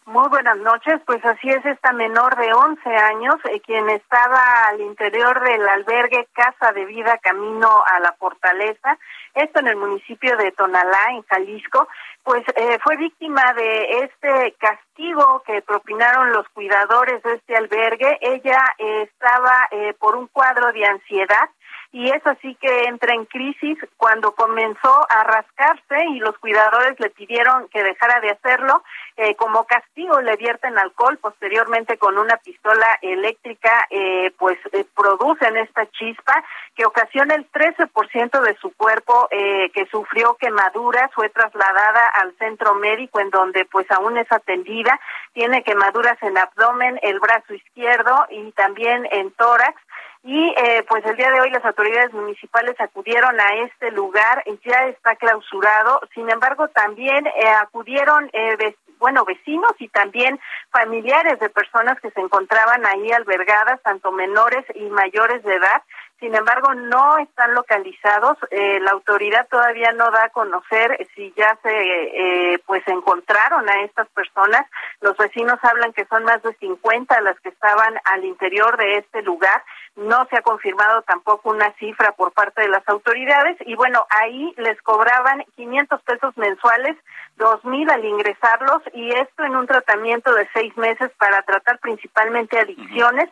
Muy 0.09 0.26
buenas 0.30 0.56
noches, 0.56 1.02
pues 1.04 1.22
así 1.22 1.50
es 1.50 1.62
esta 1.66 1.92
menor 1.92 2.34
de 2.38 2.50
11 2.50 2.88
años, 2.88 3.34
eh, 3.44 3.61
quien 3.61 3.90
estaba 3.90 4.68
al 4.68 4.80
interior 4.80 5.38
del 5.44 5.68
albergue 5.68 6.26
Casa 6.32 6.72
de 6.72 6.86
Vida 6.86 7.18
Camino 7.18 7.84
a 7.86 8.00
la 8.00 8.14
Fortaleza, 8.14 8.98
esto 9.34 9.61
en 9.61 9.66
el 9.66 9.76
municipio 9.76 10.34
de 10.38 10.50
Tonalá, 10.52 11.11
en 11.11 11.22
Jalisco, 11.24 11.88
pues 12.24 12.42
eh, 12.56 12.78
fue 12.82 12.96
víctima 12.96 13.52
de 13.52 14.04
este 14.04 14.54
castigo 14.59 15.42
que 15.46 15.62
propinaron 15.62 16.32
los 16.32 16.48
cuidadores 16.50 17.22
de 17.22 17.34
este 17.34 17.56
albergue. 17.56 18.18
Ella 18.20 18.64
eh, 18.78 19.02
estaba 19.02 19.68
eh, 19.70 19.94
por 19.98 20.16
un 20.16 20.26
cuadro 20.28 20.72
de 20.72 20.86
ansiedad 20.86 21.48
y 21.91 22.11
es 22.11 22.26
así 22.26 22.55
que 22.57 22.84
entra 22.84 23.14
en 23.14 23.24
crisis 23.24 23.78
cuando 23.97 24.32
comenzó 24.32 25.07
a 25.09 25.24
rascarse 25.24 26.05
y 26.11 26.18
los 26.18 26.36
cuidadores 26.39 27.01
le 27.01 27.09
pidieron 27.11 27.66
que 27.68 27.82
dejara 27.82 28.20
de 28.20 28.30
hacerlo. 28.30 28.82
Eh, 29.16 29.34
como 29.36 29.64
castigo 29.64 30.20
le 30.20 30.36
vierten 30.36 30.78
alcohol, 30.78 31.18
posteriormente 31.18 31.97
con 31.97 32.18
una 32.18 32.36
pistola 32.36 32.86
eléctrica 33.01 33.86
eh, 33.91 34.32
pues 34.39 34.59
eh, 34.72 34.84
producen 34.95 35.57
esta 35.57 35.86
chispa 35.91 36.45
que 36.74 36.84
ocasiona 36.84 37.34
el 37.34 37.51
13% 37.51 38.43
de 38.43 38.57
su 38.61 38.70
cuerpo 38.74 39.28
eh, 39.30 39.70
que 39.70 39.86
sufrió 39.86 40.34
quemaduras, 40.34 41.11
fue 41.14 41.30
trasladada 41.30 42.07
al 42.09 42.36
centro 42.36 42.74
médico 42.74 43.18
en 43.20 43.30
donde 43.30 43.64
pues 43.64 43.91
aún 43.91 44.18
es 44.18 44.30
atendida, 44.30 45.01
tiene 45.32 45.62
quemaduras 45.62 46.22
en 46.22 46.36
abdomen, 46.36 47.01
el 47.03 47.18
brazo 47.18 47.55
izquierdo 47.55 48.26
y 48.30 48.53
también 48.53 49.09
en 49.11 49.30
tórax 49.32 49.80
y 50.24 50.54
eh, 50.56 50.84
pues 50.88 51.04
el 51.06 51.16
día 51.16 51.30
de 51.30 51.40
hoy 51.40 51.50
las 51.50 51.64
autoridades 51.64 52.12
municipales 52.12 52.74
acudieron 52.80 53.40
a 53.40 53.54
este 53.64 53.90
lugar, 53.92 54.42
ya 54.64 54.86
está 54.86 55.16
clausurado, 55.16 56.00
sin 56.14 56.28
embargo 56.30 56.68
también 56.68 57.26
eh, 57.26 57.48
acudieron 57.48 58.28
eh, 58.32 58.74
bueno, 58.98 59.24
vecinos 59.24 59.72
y 59.78 59.88
también 59.88 60.40
familiares 60.70 61.38
de 61.38 61.48
personas 61.50 62.00
que 62.00 62.10
se 62.10 62.20
encontraban 62.20 62.84
ahí 62.84 63.10
albergadas, 63.12 63.80
tanto 63.82 64.10
menores 64.12 64.64
y 64.74 64.82
mayores 64.90 65.42
de 65.44 65.54
edad, 65.54 65.82
sin 66.20 66.34
embargo 66.34 66.74
no 66.74 67.18
están 67.18 67.54
localizados. 67.54 68.36
Eh, 68.50 68.80
la 68.80 68.90
autoridad 68.90 69.46
todavía 69.48 69.92
no 69.92 70.10
da 70.10 70.24
a 70.24 70.30
conocer 70.30 71.06
si 71.14 71.32
ya 71.36 71.58
se 71.62 71.70
eh, 71.70 72.58
pues 72.66 72.82
encontraron 72.88 73.68
a 73.68 73.82
estas 73.82 74.08
personas. 74.08 74.66
Los 75.00 75.16
vecinos 75.16 75.58
hablan 75.62 75.92
que 75.92 76.06
son 76.06 76.24
más 76.24 76.42
de 76.42 76.54
50 76.54 77.20
las 77.20 77.38
que 77.40 77.50
estaban 77.50 77.98
al 78.04 78.24
interior 78.24 78.76
de 78.76 78.98
este 78.98 79.22
lugar. 79.22 79.62
No 79.96 80.26
se 80.30 80.36
ha 80.36 80.42
confirmado 80.42 81.02
tampoco 81.02 81.50
una 81.50 81.72
cifra 81.74 82.12
por 82.12 82.32
parte 82.32 82.62
de 82.62 82.68
las 82.68 82.86
autoridades 82.88 83.56
y 83.60 83.74
bueno, 83.74 84.06
ahí 84.10 84.54
les 84.56 84.80
cobraban 84.82 85.44
500 85.56 86.02
pesos 86.02 86.36
mensuales, 86.36 86.96
2.000 87.36 87.90
al 87.90 88.04
ingresarlos 88.04 88.82
y 88.92 89.10
esto 89.12 89.44
en 89.44 89.56
un 89.56 89.66
tratamiento 89.66 90.34
de 90.34 90.48
seis 90.52 90.76
meses 90.76 91.10
para 91.18 91.42
tratar 91.42 91.78
principalmente 91.78 92.58
adicciones. 92.58 93.28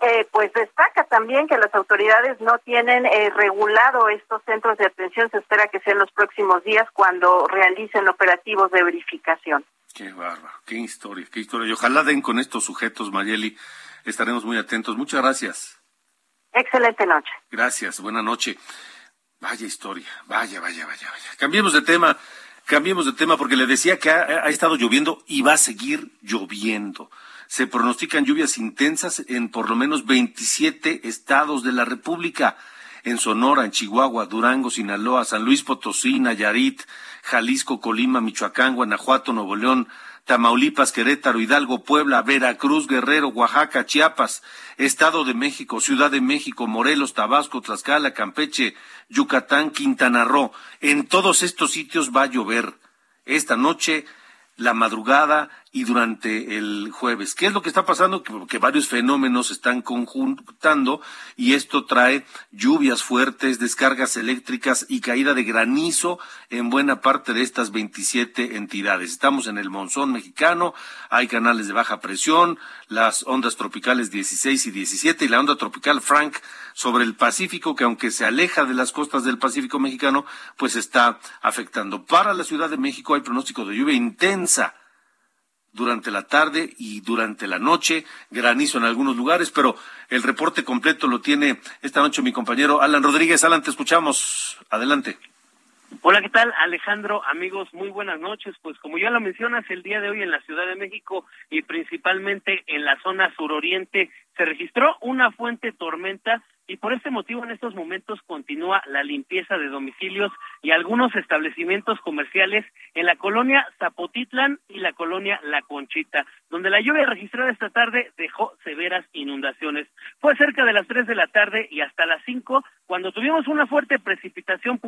Eh, 0.00 0.28
pues 0.30 0.52
destaca 0.52 1.04
también 1.04 1.48
que 1.48 1.58
las 1.58 1.74
autoridades 1.74 2.40
no 2.40 2.58
tienen 2.58 3.06
eh, 3.06 3.30
regulado 3.30 4.08
estos 4.08 4.42
centros 4.44 4.78
de 4.78 4.86
atención. 4.86 5.28
Se 5.30 5.38
espera 5.38 5.68
que 5.68 5.80
sean 5.80 5.98
los 5.98 6.10
próximos 6.12 6.62
días 6.64 6.86
cuando 6.92 7.46
realicen 7.48 8.08
operativos 8.08 8.70
de 8.70 8.84
verificación. 8.84 9.64
Qué 9.92 10.12
bárbaro, 10.12 10.54
qué 10.64 10.76
historia, 10.76 11.26
qué 11.30 11.40
historia. 11.40 11.68
Y 11.68 11.72
ojalá 11.72 12.04
den 12.04 12.22
con 12.22 12.38
estos 12.38 12.64
sujetos, 12.64 13.10
Mayeli. 13.10 13.56
Estaremos 14.04 14.44
muy 14.44 14.56
atentos. 14.56 14.96
Muchas 14.96 15.22
gracias. 15.22 15.80
Excelente 16.52 17.04
noche. 17.06 17.30
Gracias, 17.50 18.00
buena 18.00 18.22
noche. 18.22 18.56
Vaya 19.40 19.66
historia, 19.66 20.08
vaya, 20.26 20.60
vaya, 20.60 20.86
vaya, 20.86 21.10
vaya. 21.10 21.30
Cambiemos 21.38 21.72
de 21.72 21.82
tema, 21.82 22.16
cambiemos 22.66 23.06
de 23.06 23.12
tema 23.12 23.36
porque 23.36 23.56
le 23.56 23.66
decía 23.66 23.98
que 23.98 24.10
ha, 24.10 24.44
ha 24.44 24.48
estado 24.48 24.76
lloviendo 24.76 25.22
y 25.26 25.42
va 25.42 25.54
a 25.54 25.58
seguir 25.58 26.12
lloviendo 26.20 27.10
se 27.50 27.66
pronostican 27.66 28.24
lluvias 28.24 28.58
intensas 28.58 29.24
en 29.26 29.48
por 29.48 29.68
lo 29.68 29.74
menos 29.74 30.06
27 30.06 31.08
estados 31.08 31.64
de 31.64 31.72
la 31.72 31.84
República. 31.84 32.56
En 33.02 33.18
Sonora, 33.18 33.64
en 33.64 33.72
Chihuahua, 33.72 34.26
Durango, 34.26 34.70
Sinaloa, 34.70 35.24
San 35.24 35.44
Luis 35.44 35.64
Potosí, 35.64 36.20
Nayarit, 36.20 36.82
Jalisco, 37.24 37.80
Colima, 37.80 38.20
Michoacán, 38.20 38.76
Guanajuato, 38.76 39.32
Nuevo 39.32 39.56
León, 39.56 39.88
Tamaulipas, 40.26 40.92
Querétaro, 40.92 41.40
Hidalgo, 41.40 41.82
Puebla, 41.82 42.22
Veracruz, 42.22 42.86
Guerrero, 42.86 43.30
Oaxaca, 43.30 43.84
Chiapas, 43.84 44.44
Estado 44.76 45.24
de 45.24 45.34
México, 45.34 45.80
Ciudad 45.80 46.12
de 46.12 46.20
México, 46.20 46.68
Morelos, 46.68 47.14
Tabasco, 47.14 47.60
Tlaxcala, 47.62 48.14
Campeche, 48.14 48.76
Yucatán, 49.08 49.70
Quintana 49.70 50.22
Roo. 50.22 50.52
En 50.80 51.08
todos 51.08 51.42
estos 51.42 51.72
sitios 51.72 52.12
va 52.14 52.22
a 52.22 52.26
llover 52.26 52.78
esta 53.24 53.56
noche, 53.56 54.04
la 54.56 54.72
madrugada 54.72 55.50
y 55.72 55.84
durante 55.84 56.58
el 56.58 56.90
jueves. 56.90 57.34
¿Qué 57.34 57.46
es 57.46 57.52
lo 57.52 57.62
que 57.62 57.68
está 57.68 57.84
pasando? 57.84 58.24
Que, 58.24 58.58
varios 58.58 58.88
fenómenos 58.88 59.52
están 59.52 59.82
conjuntando 59.82 61.00
y 61.36 61.54
esto 61.54 61.84
trae 61.84 62.26
lluvias 62.50 63.04
fuertes, 63.04 63.60
descargas 63.60 64.16
eléctricas 64.16 64.84
y 64.88 65.00
caída 65.00 65.32
de 65.32 65.44
granizo 65.44 66.18
en 66.48 66.70
buena 66.70 67.00
parte 67.00 67.32
de 67.34 67.42
estas 67.42 67.70
27 67.70 68.56
entidades. 68.56 69.12
Estamos 69.12 69.46
en 69.46 69.58
el 69.58 69.70
monzón 69.70 70.12
mexicano, 70.12 70.74
hay 71.08 71.28
canales 71.28 71.68
de 71.68 71.72
baja 71.72 72.00
presión, 72.00 72.58
las 72.88 73.24
ondas 73.26 73.56
tropicales 73.56 74.10
16 74.10 74.66
y 74.66 74.70
17 74.72 75.24
y 75.24 75.28
la 75.28 75.38
onda 75.38 75.54
tropical 75.54 76.00
Frank 76.00 76.36
sobre 76.74 77.04
el 77.04 77.14
Pacífico, 77.14 77.76
que 77.76 77.84
aunque 77.84 78.10
se 78.10 78.24
aleja 78.24 78.64
de 78.64 78.74
las 78.74 78.90
costas 78.90 79.22
del 79.22 79.38
Pacífico 79.38 79.78
mexicano, 79.78 80.26
pues 80.56 80.74
está 80.74 81.20
afectando. 81.42 82.04
Para 82.06 82.34
la 82.34 82.42
Ciudad 82.42 82.70
de 82.70 82.76
México 82.76 83.14
hay 83.14 83.20
pronóstico 83.20 83.64
de 83.64 83.76
lluvia 83.76 83.94
intensa 83.94 84.74
durante 85.72 86.10
la 86.10 86.22
tarde 86.22 86.70
y 86.78 87.00
durante 87.00 87.46
la 87.46 87.58
noche, 87.58 88.04
granizo 88.30 88.78
en 88.78 88.84
algunos 88.84 89.16
lugares, 89.16 89.50
pero 89.50 89.76
el 90.08 90.22
reporte 90.22 90.64
completo 90.64 91.06
lo 91.06 91.20
tiene 91.20 91.60
esta 91.82 92.00
noche 92.00 92.22
mi 92.22 92.32
compañero 92.32 92.82
Alan 92.82 93.02
Rodríguez. 93.02 93.44
Alan, 93.44 93.62
te 93.62 93.70
escuchamos. 93.70 94.58
Adelante. 94.70 95.16
Hola, 96.02 96.22
¿qué 96.22 96.28
tal 96.28 96.52
Alejandro? 96.56 97.22
Amigos, 97.26 97.68
muy 97.74 97.88
buenas 97.88 98.20
noches. 98.20 98.54
Pues 98.62 98.78
como 98.78 98.96
ya 98.96 99.10
lo 99.10 99.20
mencionas, 99.20 99.64
el 99.68 99.82
día 99.82 100.00
de 100.00 100.08
hoy 100.08 100.22
en 100.22 100.30
la 100.30 100.40
Ciudad 100.42 100.66
de 100.66 100.76
México 100.76 101.26
y 101.50 101.62
principalmente 101.62 102.62
en 102.68 102.84
la 102.84 102.96
zona 103.02 103.34
suroriente 103.34 104.10
se 104.36 104.44
registró 104.44 104.96
una 105.00 105.32
fuente 105.32 105.72
tormenta 105.72 106.42
y 106.70 106.76
por 106.76 106.92
este 106.92 107.10
motivo 107.10 107.42
en 107.42 107.50
estos 107.50 107.74
momentos 107.74 108.20
continúa 108.28 108.80
la 108.86 109.02
limpieza 109.02 109.58
de 109.58 109.66
domicilios 109.66 110.30
y 110.62 110.70
algunos 110.70 111.12
establecimientos 111.16 112.00
comerciales 112.00 112.64
en 112.94 113.06
la 113.06 113.16
colonia 113.16 113.66
Zapotitlán 113.80 114.60
y 114.68 114.78
la 114.78 114.92
colonia 114.92 115.40
La 115.42 115.62
Conchita, 115.62 116.24
donde 116.48 116.70
la 116.70 116.80
lluvia 116.80 117.06
registrada 117.06 117.50
esta 117.50 117.70
tarde 117.70 118.12
dejó 118.16 118.52
severas 118.62 119.04
inundaciones. 119.12 119.88
Fue 120.20 120.36
cerca 120.36 120.64
de 120.64 120.72
las 120.72 120.86
tres 120.86 121.08
de 121.08 121.16
la 121.16 121.26
tarde 121.26 121.66
y 121.72 121.80
hasta 121.80 122.06
las 122.06 122.22
cinco 122.24 122.64
cuando 122.86 123.10
tuvimos 123.10 123.48
una 123.48 123.66
fuerte 123.66 123.98
precipitación 123.98 124.80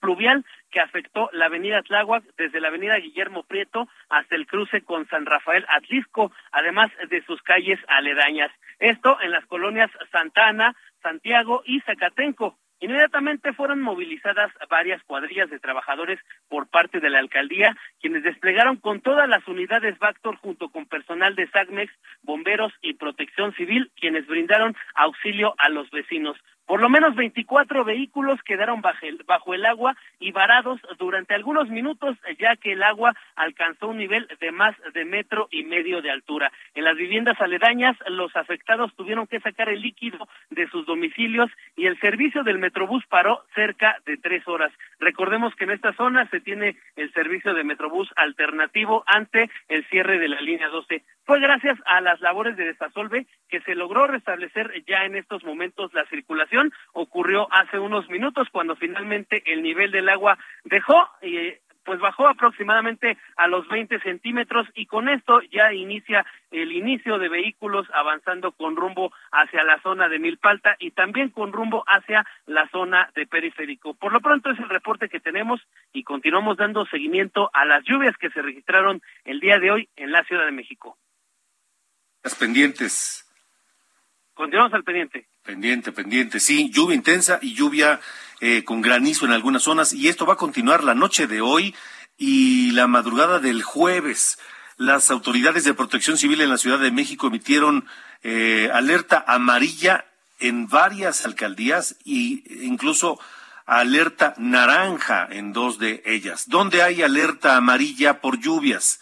pluvial 0.00 0.42
que 0.70 0.80
afectó 0.80 1.28
la 1.34 1.46
avenida 1.46 1.82
Tláhuac 1.82 2.24
desde 2.38 2.60
la 2.60 2.68
avenida 2.68 2.96
Guillermo 2.96 3.42
Prieto 3.42 3.88
hasta 4.08 4.36
el 4.36 4.46
cruce 4.46 4.80
con 4.80 5.06
San 5.08 5.26
Rafael 5.26 5.66
Atlisco, 5.68 6.32
además 6.50 6.90
de 7.10 7.22
sus 7.24 7.42
calles 7.42 7.78
aledañas. 7.88 8.50
Esto 8.78 9.18
en 9.22 9.30
las 9.30 9.44
colonias 9.46 9.90
Santana, 10.12 10.76
Santiago 11.06 11.62
y 11.64 11.80
Zacatenco. 11.82 12.58
Inmediatamente 12.80 13.52
fueron 13.52 13.80
movilizadas 13.80 14.50
varias 14.68 15.00
cuadrillas 15.04 15.48
de 15.48 15.60
trabajadores 15.60 16.18
por 16.48 16.66
parte 16.66 16.98
de 16.98 17.10
la 17.10 17.20
alcaldía, 17.20 17.76
quienes 18.00 18.24
desplegaron 18.24 18.76
con 18.76 19.00
todas 19.00 19.28
las 19.28 19.46
unidades 19.46 19.96
Bactor 20.00 20.36
junto 20.36 20.68
con 20.68 20.86
personal 20.86 21.36
de 21.36 21.46
SACMEX, 21.46 21.92
bomberos 22.22 22.72
y 22.82 22.94
protección 22.94 23.54
civil, 23.54 23.92
quienes 23.94 24.26
brindaron 24.26 24.74
auxilio 24.96 25.54
a 25.58 25.68
los 25.68 25.88
vecinos. 25.90 26.36
Por 26.66 26.80
lo 26.80 26.88
menos 26.88 27.14
24 27.14 27.84
vehículos 27.84 28.42
quedaron 28.42 28.82
bajo 28.82 29.54
el, 29.54 29.64
agua 29.66 29.96
y 30.18 30.32
varados 30.32 30.80
durante 30.98 31.34
algunos 31.34 31.68
minutos, 31.68 32.16
ya 32.40 32.56
que 32.56 32.72
el 32.72 32.82
agua 32.82 33.14
alcanzó 33.36 33.88
un 33.88 33.98
nivel 33.98 34.26
de 34.40 34.50
más 34.50 34.74
de 34.92 35.04
metro 35.04 35.46
y 35.52 35.62
medio 35.62 36.02
de 36.02 36.10
altura. 36.10 36.50
En 36.74 36.82
las 36.82 36.96
viviendas 36.96 37.40
aledañas, 37.40 37.96
los 38.08 38.34
afectados 38.34 38.92
tuvieron 38.96 39.28
que 39.28 39.38
sacar 39.38 39.68
el 39.68 39.80
líquido 39.80 40.28
de 40.50 40.68
sus 40.68 40.84
domicilios 40.86 41.50
y 41.76 41.86
el 41.86 41.98
servicio 42.00 42.42
del 42.42 42.58
Metrobús 42.58 43.04
paró 43.06 43.44
cerca 43.54 43.98
de 44.04 44.16
tres 44.16 44.46
horas. 44.48 44.72
Recordemos 44.98 45.54
que 45.54 45.64
en 45.64 45.70
esta 45.70 45.92
zona 45.92 46.28
se 46.30 46.40
tiene 46.40 46.76
el 46.96 47.12
servicio 47.12 47.54
de 47.54 47.62
Metrobús 47.62 48.10
alternativo 48.16 49.04
ante 49.06 49.50
el 49.68 49.84
cierre 49.86 50.18
de 50.18 50.28
la 50.28 50.40
línea 50.40 50.68
12. 50.68 51.02
Fue 51.26 51.40
gracias 51.40 51.76
a 51.86 52.00
las 52.00 52.20
labores 52.20 52.56
de 52.56 52.66
desasolve 52.66 53.26
que 53.48 53.60
se 53.62 53.74
logró 53.74 54.06
restablecer 54.06 54.72
ya 54.86 55.04
en 55.04 55.16
estos 55.16 55.42
momentos 55.42 55.92
la 55.92 56.06
circulación. 56.06 56.72
Ocurrió 56.92 57.48
hace 57.52 57.80
unos 57.80 58.08
minutos 58.08 58.48
cuando 58.52 58.76
finalmente 58.76 59.42
el 59.46 59.64
nivel 59.64 59.90
del 59.90 60.08
agua 60.08 60.38
dejó 60.64 61.08
eh, 61.22 61.60
pues 61.84 62.00
bajó 62.00 62.28
aproximadamente 62.28 63.16
a 63.36 63.46
los 63.46 63.66
20 63.68 64.00
centímetros 64.00 64.68
y 64.74 64.86
con 64.86 65.08
esto 65.08 65.40
ya 65.52 65.72
inicia 65.72 66.26
el 66.50 66.72
inicio 66.72 67.18
de 67.18 67.28
vehículos 67.28 67.86
avanzando 67.94 68.52
con 68.52 68.76
rumbo 68.76 69.12
hacia 69.30 69.62
la 69.62 69.80
zona 69.82 70.08
de 70.08 70.18
Milpalta 70.18 70.76
y 70.80 70.90
también 70.90 71.30
con 71.30 71.52
rumbo 71.52 71.84
hacia 71.86 72.26
la 72.46 72.68
zona 72.68 73.10
de 73.14 73.26
Periférico. 73.26 73.94
Por 73.94 74.12
lo 74.12 74.20
pronto 74.20 74.50
es 74.50 74.58
el 74.58 74.68
reporte 74.68 75.08
que 75.08 75.20
tenemos 75.20 75.60
y 75.92 76.02
continuamos 76.02 76.56
dando 76.56 76.86
seguimiento 76.86 77.50
a 77.52 77.64
las 77.64 77.84
lluvias 77.84 78.16
que 78.16 78.30
se 78.30 78.42
registraron 78.42 79.00
el 79.24 79.40
día 79.40 79.58
de 79.58 79.70
hoy 79.70 79.88
en 79.96 80.10
la 80.10 80.24
Ciudad 80.24 80.44
de 80.44 80.52
México. 80.52 80.98
Las 82.26 82.34
pendientes. 82.34 83.24
Continuamos 84.34 84.74
al 84.74 84.82
pendiente. 84.82 85.28
Pendiente, 85.44 85.92
pendiente, 85.92 86.40
sí, 86.40 86.72
lluvia 86.72 86.96
intensa 86.96 87.38
y 87.40 87.54
lluvia 87.54 88.00
eh, 88.40 88.64
con 88.64 88.82
granizo 88.82 89.26
en 89.26 89.30
algunas 89.30 89.62
zonas 89.62 89.92
y 89.92 90.08
esto 90.08 90.26
va 90.26 90.32
a 90.32 90.36
continuar 90.36 90.82
la 90.82 90.96
noche 90.96 91.28
de 91.28 91.40
hoy 91.40 91.72
y 92.18 92.72
la 92.72 92.88
madrugada 92.88 93.38
del 93.38 93.62
jueves. 93.62 94.40
Las 94.76 95.12
autoridades 95.12 95.62
de 95.62 95.74
protección 95.74 96.18
civil 96.18 96.40
en 96.40 96.50
la 96.50 96.58
Ciudad 96.58 96.80
de 96.80 96.90
México 96.90 97.28
emitieron 97.28 97.86
eh, 98.24 98.70
alerta 98.74 99.24
amarilla 99.28 100.04
en 100.40 100.66
varias 100.66 101.24
alcaldías 101.26 101.92
e 102.04 102.42
incluso 102.62 103.20
alerta 103.66 104.34
naranja 104.36 105.28
en 105.30 105.52
dos 105.52 105.78
de 105.78 106.02
ellas. 106.04 106.48
¿Dónde 106.48 106.82
hay 106.82 107.04
alerta 107.04 107.56
amarilla 107.56 108.20
por 108.20 108.40
lluvias? 108.40 108.98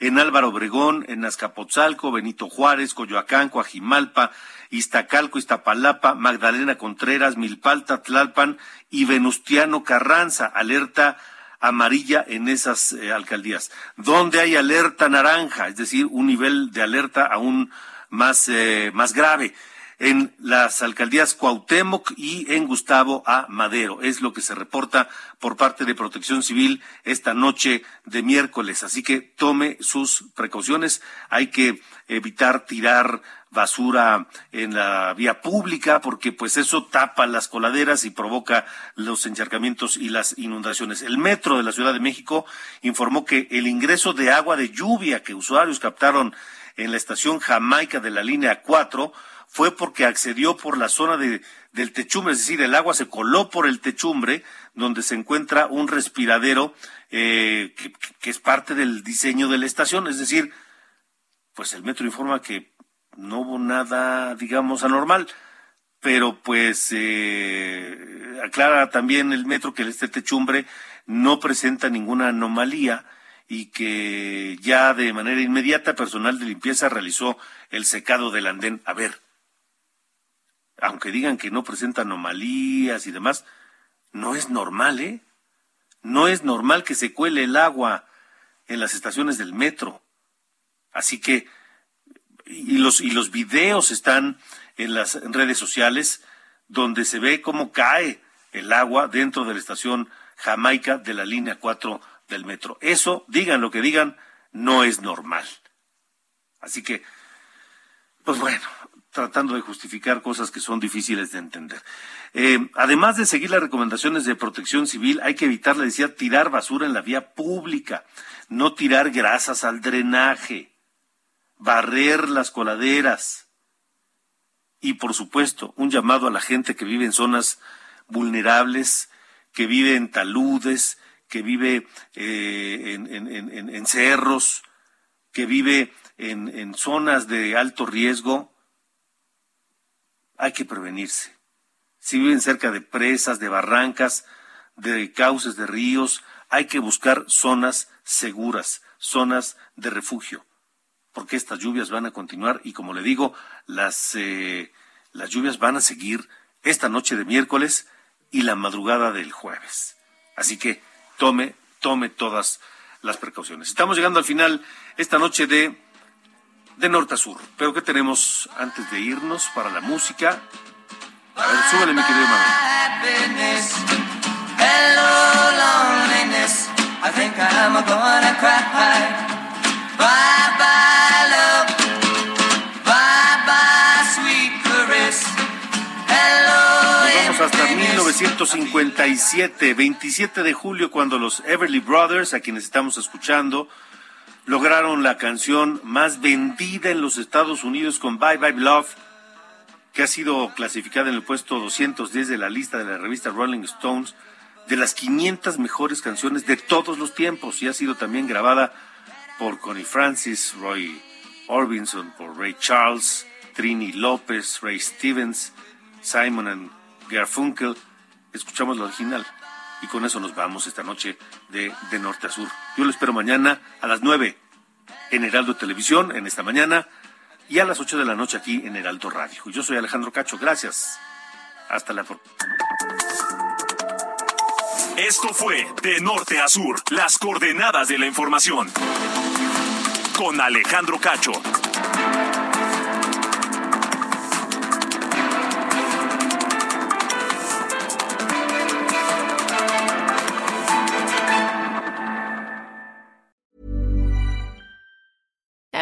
En 0.00 0.18
Álvaro 0.18 0.48
Obregón, 0.48 1.04
en 1.08 1.24
Azcapotzalco, 1.24 2.12
Benito 2.12 2.48
Juárez, 2.48 2.94
Coyoacán, 2.94 3.48
Coajimalpa, 3.48 4.30
Iztacalco, 4.70 5.38
Iztapalapa, 5.38 6.14
Magdalena 6.14 6.76
Contreras, 6.76 7.36
Milpalta, 7.36 8.02
Tlalpan 8.02 8.58
y 8.90 9.06
Venustiano 9.06 9.82
Carranza. 9.82 10.46
Alerta 10.46 11.16
amarilla 11.58 12.24
en 12.26 12.48
esas 12.48 12.92
eh, 12.92 13.12
alcaldías. 13.12 13.72
Donde 13.96 14.40
hay 14.40 14.54
alerta 14.54 15.08
naranja, 15.08 15.66
es 15.66 15.76
decir, 15.76 16.06
un 16.06 16.28
nivel 16.28 16.70
de 16.70 16.82
alerta 16.82 17.26
aún 17.26 17.72
más, 18.08 18.48
eh, 18.48 18.92
más 18.94 19.12
grave 19.12 19.52
en 19.98 20.34
las 20.38 20.82
alcaldías 20.82 21.34
Cuauhtémoc 21.34 22.12
y 22.16 22.52
en 22.52 22.66
Gustavo 22.66 23.22
A. 23.26 23.46
Madero. 23.48 24.00
Es 24.02 24.20
lo 24.20 24.32
que 24.32 24.42
se 24.42 24.54
reporta 24.54 25.08
por 25.40 25.56
parte 25.56 25.84
de 25.84 25.94
Protección 25.94 26.42
Civil 26.42 26.82
esta 27.04 27.34
noche 27.34 27.82
de 28.04 28.22
miércoles. 28.22 28.84
Así 28.84 29.02
que 29.02 29.20
tome 29.20 29.76
sus 29.80 30.26
precauciones. 30.34 31.02
Hay 31.30 31.48
que 31.48 31.82
evitar 32.06 32.64
tirar 32.64 33.22
basura 33.50 34.28
en 34.52 34.74
la 34.74 35.14
vía 35.14 35.40
pública 35.40 36.00
porque 36.00 36.32
pues 36.32 36.56
eso 36.56 36.84
tapa 36.84 37.26
las 37.26 37.48
coladeras 37.48 38.04
y 38.04 38.10
provoca 38.10 38.66
los 38.94 39.26
encharcamientos 39.26 39.96
y 39.96 40.10
las 40.10 40.38
inundaciones. 40.38 41.02
El 41.02 41.18
metro 41.18 41.56
de 41.56 41.62
la 41.62 41.72
Ciudad 41.72 41.92
de 41.92 42.00
México 42.00 42.44
informó 42.82 43.24
que 43.24 43.48
el 43.50 43.66
ingreso 43.66 44.12
de 44.12 44.30
agua 44.30 44.56
de 44.56 44.70
lluvia 44.70 45.22
que 45.22 45.34
usuarios 45.34 45.80
captaron 45.80 46.34
en 46.76 46.92
la 46.92 46.96
estación 46.96 47.40
Jamaica 47.40 48.00
de 48.00 48.10
la 48.10 48.22
línea 48.22 48.62
4 48.62 49.12
fue 49.48 49.74
porque 49.74 50.04
accedió 50.04 50.56
por 50.56 50.78
la 50.78 50.88
zona 50.88 51.16
de, 51.16 51.40
del 51.72 51.92
techumbre, 51.92 52.34
es 52.34 52.40
decir, 52.40 52.60
el 52.60 52.74
agua 52.74 52.94
se 52.94 53.08
coló 53.08 53.50
por 53.50 53.66
el 53.66 53.80
techumbre, 53.80 54.44
donde 54.74 55.02
se 55.02 55.14
encuentra 55.14 55.66
un 55.66 55.88
respiradero 55.88 56.74
eh, 57.10 57.74
que, 58.20 58.30
es 58.30 58.38
parte 58.38 58.74
del 58.74 59.02
diseño 59.02 59.48
de 59.48 59.58
la 59.58 59.66
estación, 59.66 60.06
es 60.06 60.18
decir, 60.18 60.52
pues 61.54 61.72
el 61.72 61.82
metro 61.82 62.06
informa 62.06 62.42
que 62.42 62.72
no 63.16 63.40
hubo 63.40 63.58
nada, 63.58 64.34
digamos, 64.36 64.84
anormal, 64.84 65.26
pero 66.00 66.40
pues 66.40 66.92
eh, 66.92 68.40
aclara 68.44 68.90
también 68.90 69.32
el 69.32 69.46
metro 69.46 69.74
que 69.74 69.82
este 69.82 70.08
techumbre 70.08 70.66
no 71.06 71.40
presenta 71.40 71.88
ninguna 71.88 72.28
anomalía 72.28 73.06
y 73.48 73.66
que 73.66 74.58
ya 74.60 74.92
de 74.92 75.12
manera 75.14 75.40
inmediata 75.40 75.94
personal 75.94 76.38
de 76.38 76.44
limpieza 76.44 76.90
realizó 76.90 77.38
el 77.70 77.86
secado 77.86 78.30
del 78.30 78.46
andén. 78.46 78.82
A 78.84 78.92
ver, 78.92 79.20
aunque 80.80 81.10
digan 81.10 81.36
que 81.36 81.50
no 81.50 81.64
presenta 81.64 82.02
anomalías 82.02 83.06
y 83.06 83.10
demás, 83.10 83.44
no 84.12 84.34
es 84.34 84.48
normal, 84.48 85.00
¿eh? 85.00 85.20
No 86.02 86.28
es 86.28 86.44
normal 86.44 86.84
que 86.84 86.94
se 86.94 87.12
cuele 87.12 87.44
el 87.44 87.56
agua 87.56 88.06
en 88.66 88.80
las 88.80 88.94
estaciones 88.94 89.38
del 89.38 89.52
metro. 89.52 90.02
Así 90.92 91.20
que 91.20 91.46
y 92.46 92.78
los, 92.78 93.00
y 93.00 93.10
los 93.10 93.30
videos 93.30 93.90
están 93.90 94.38
en 94.76 94.94
las 94.94 95.14
redes 95.22 95.58
sociales 95.58 96.22
donde 96.68 97.04
se 97.04 97.18
ve 97.18 97.42
cómo 97.42 97.72
cae 97.72 98.22
el 98.52 98.72
agua 98.72 99.08
dentro 99.08 99.44
de 99.44 99.54
la 99.54 99.60
estación 99.60 100.08
Jamaica 100.36 100.98
de 100.98 101.14
la 101.14 101.24
línea 101.24 101.56
4 101.56 102.00
del 102.28 102.44
metro. 102.44 102.78
Eso, 102.80 103.24
digan 103.28 103.60
lo 103.60 103.70
que 103.70 103.80
digan, 103.80 104.16
no 104.52 104.84
es 104.84 105.00
normal. 105.00 105.46
Así 106.60 106.82
que, 106.82 107.02
pues 108.24 108.38
bueno, 108.38 108.64
tratando 109.18 109.56
de 109.56 109.62
justificar 109.62 110.22
cosas 110.22 110.52
que 110.52 110.60
son 110.60 110.78
difíciles 110.78 111.32
de 111.32 111.40
entender. 111.40 111.82
Eh, 112.34 112.70
además 112.74 113.16
de 113.16 113.26
seguir 113.26 113.50
las 113.50 113.60
recomendaciones 113.60 114.24
de 114.24 114.36
protección 114.36 114.86
civil, 114.86 115.18
hay 115.24 115.34
que 115.34 115.46
evitar, 115.46 115.76
le 115.76 115.86
decía, 115.86 116.14
tirar 116.14 116.50
basura 116.50 116.86
en 116.86 116.92
la 116.92 117.00
vía 117.00 117.34
pública, 117.34 118.04
no 118.48 118.74
tirar 118.74 119.10
grasas 119.10 119.64
al 119.64 119.80
drenaje, 119.80 120.72
barrer 121.56 122.28
las 122.28 122.52
coladeras 122.52 123.48
y, 124.80 124.92
por 124.92 125.14
supuesto, 125.14 125.74
un 125.76 125.90
llamado 125.90 126.28
a 126.28 126.30
la 126.30 126.40
gente 126.40 126.76
que 126.76 126.84
vive 126.84 127.04
en 127.04 127.12
zonas 127.12 127.58
vulnerables, 128.06 129.10
que 129.52 129.66
vive 129.66 129.96
en 129.96 130.12
taludes, 130.12 130.96
que 131.26 131.42
vive 131.42 131.88
eh, 132.14 132.94
en, 132.94 133.86
cerros, 133.86 134.62
que 135.32 135.44
vive 135.44 135.92
en 136.18 136.74
zonas 136.74 137.26
de 137.26 137.56
alto 137.56 137.84
riesgo, 137.84 138.56
hay 140.38 140.52
que 140.52 140.64
prevenirse. 140.64 141.36
Si 141.98 142.18
viven 142.18 142.40
cerca 142.40 142.70
de 142.70 142.80
presas, 142.80 143.38
de 143.40 143.48
barrancas, 143.48 144.24
de 144.76 145.12
cauces 145.12 145.56
de 145.56 145.66
ríos, 145.66 146.22
hay 146.48 146.66
que 146.66 146.78
buscar 146.78 147.24
zonas 147.28 147.90
seguras, 148.04 148.82
zonas 148.98 149.58
de 149.76 149.90
refugio, 149.90 150.46
porque 151.12 151.36
estas 151.36 151.58
lluvias 151.58 151.90
van 151.90 152.06
a 152.06 152.12
continuar 152.12 152.60
y 152.64 152.72
como 152.72 152.94
le 152.94 153.02
digo, 153.02 153.34
las, 153.66 154.14
eh, 154.14 154.72
las 155.12 155.28
lluvias 155.30 155.58
van 155.58 155.76
a 155.76 155.80
seguir 155.80 156.28
esta 156.62 156.88
noche 156.88 157.16
de 157.16 157.24
miércoles 157.24 157.88
y 158.30 158.42
la 158.42 158.54
madrugada 158.54 159.12
del 159.12 159.32
jueves. 159.32 159.96
Así 160.36 160.56
que 160.56 160.80
tome, 161.18 161.54
tome 161.80 162.08
todas 162.08 162.60
las 163.02 163.16
precauciones. 163.16 163.68
Estamos 163.68 163.96
llegando 163.96 164.18
al 164.18 164.24
final 164.24 164.64
esta 164.96 165.18
noche 165.18 165.46
de 165.46 165.76
de 166.78 166.88
norte 166.88 167.14
a 167.14 167.16
sur. 167.16 167.36
Pero 167.56 167.74
¿qué 167.74 167.82
tenemos 167.82 168.48
antes 168.56 168.88
de 168.90 169.00
irnos 169.00 169.48
para 169.54 169.70
la 169.70 169.80
música? 169.80 170.40
A 171.36 171.46
ver, 171.46 171.56
súbele 171.70 171.92
mi 171.92 172.02
querido 172.02 172.26
Vamos 187.26 187.40
hasta 187.40 187.66
1957, 187.66 189.74
27 189.74 190.42
de 190.42 190.52
julio, 190.52 190.90
cuando 190.90 191.18
los 191.18 191.42
Everly 191.46 191.80
Brothers, 191.80 192.34
a 192.34 192.40
quienes 192.40 192.64
estamos 192.64 192.98
escuchando, 192.98 193.68
lograron 194.48 195.02
la 195.02 195.18
canción 195.18 195.78
más 195.84 196.22
vendida 196.22 196.88
en 196.88 197.02
los 197.02 197.18
Estados 197.18 197.64
Unidos 197.64 197.98
con 197.98 198.18
Bye 198.18 198.38
Bye 198.38 198.54
Love, 198.54 198.88
que 199.92 200.02
ha 200.02 200.06
sido 200.06 200.54
clasificada 200.54 201.10
en 201.10 201.16
el 201.16 201.22
puesto 201.22 201.60
210 201.60 202.28
de 202.28 202.38
la 202.38 202.48
lista 202.48 202.78
de 202.78 202.84
la 202.84 202.96
revista 202.96 203.28
Rolling 203.28 203.64
Stones 203.64 204.14
de 204.66 204.76
las 204.78 204.94
500 204.94 205.58
mejores 205.58 206.00
canciones 206.00 206.46
de 206.46 206.56
todos 206.56 206.98
los 206.98 207.14
tiempos 207.14 207.62
y 207.62 207.68
ha 207.68 207.74
sido 207.74 207.94
también 207.94 208.26
grabada 208.26 208.72
por 209.38 209.60
Connie 209.60 209.84
Francis, 209.84 210.54
Roy 210.58 210.98
Orbison, 211.48 212.10
por 212.16 212.38
Ray 212.38 212.56
Charles, 212.58 213.26
Trini 213.54 213.92
López, 213.92 214.60
Ray 214.62 214.80
Stevens, 214.80 215.52
Simon 216.00 216.48
and 216.48 216.70
Garfunkel. 217.10 217.76
Escuchamos 218.32 218.78
la 218.78 218.84
original 218.84 219.26
y 219.82 219.86
con 219.86 220.04
eso 220.04 220.20
nos 220.20 220.34
vamos 220.34 220.66
esta 220.66 220.82
noche 220.82 221.18
de, 221.48 221.72
de 221.90 221.98
norte 221.98 222.26
a 222.26 222.30
sur. 222.30 222.48
Yo 222.76 222.84
lo 222.84 222.90
espero 222.90 223.12
mañana 223.12 223.60
a 223.80 223.86
las 223.86 224.02
9 224.02 224.36
en 225.10 225.24
Heraldo 225.24 225.56
Televisión, 225.56 226.14
en 226.14 226.26
esta 226.26 226.42
mañana, 226.42 226.88
y 227.48 227.58
a 227.58 227.64
las 227.64 227.80
8 227.80 227.98
de 227.98 228.04
la 228.04 228.14
noche 228.14 228.36
aquí 228.36 228.62
en 228.64 228.76
Heraldo 228.76 229.10
Radio. 229.10 229.42
Yo 229.46 229.62
soy 229.62 229.76
Alejandro 229.76 230.12
Cacho, 230.12 230.38
gracias. 230.38 230.98
Hasta 231.68 231.92
la 231.92 232.04
próxima. 232.04 232.34
Esto 234.96 235.32
fue 235.32 235.66
De 235.82 236.00
Norte 236.00 236.40
a 236.40 236.48
Sur, 236.48 236.82
las 236.90 237.18
coordenadas 237.18 237.88
de 237.88 237.98
la 237.98 238.06
información. 238.06 238.68
Con 240.16 240.40
Alejandro 240.40 240.98
Cacho. 240.98 241.32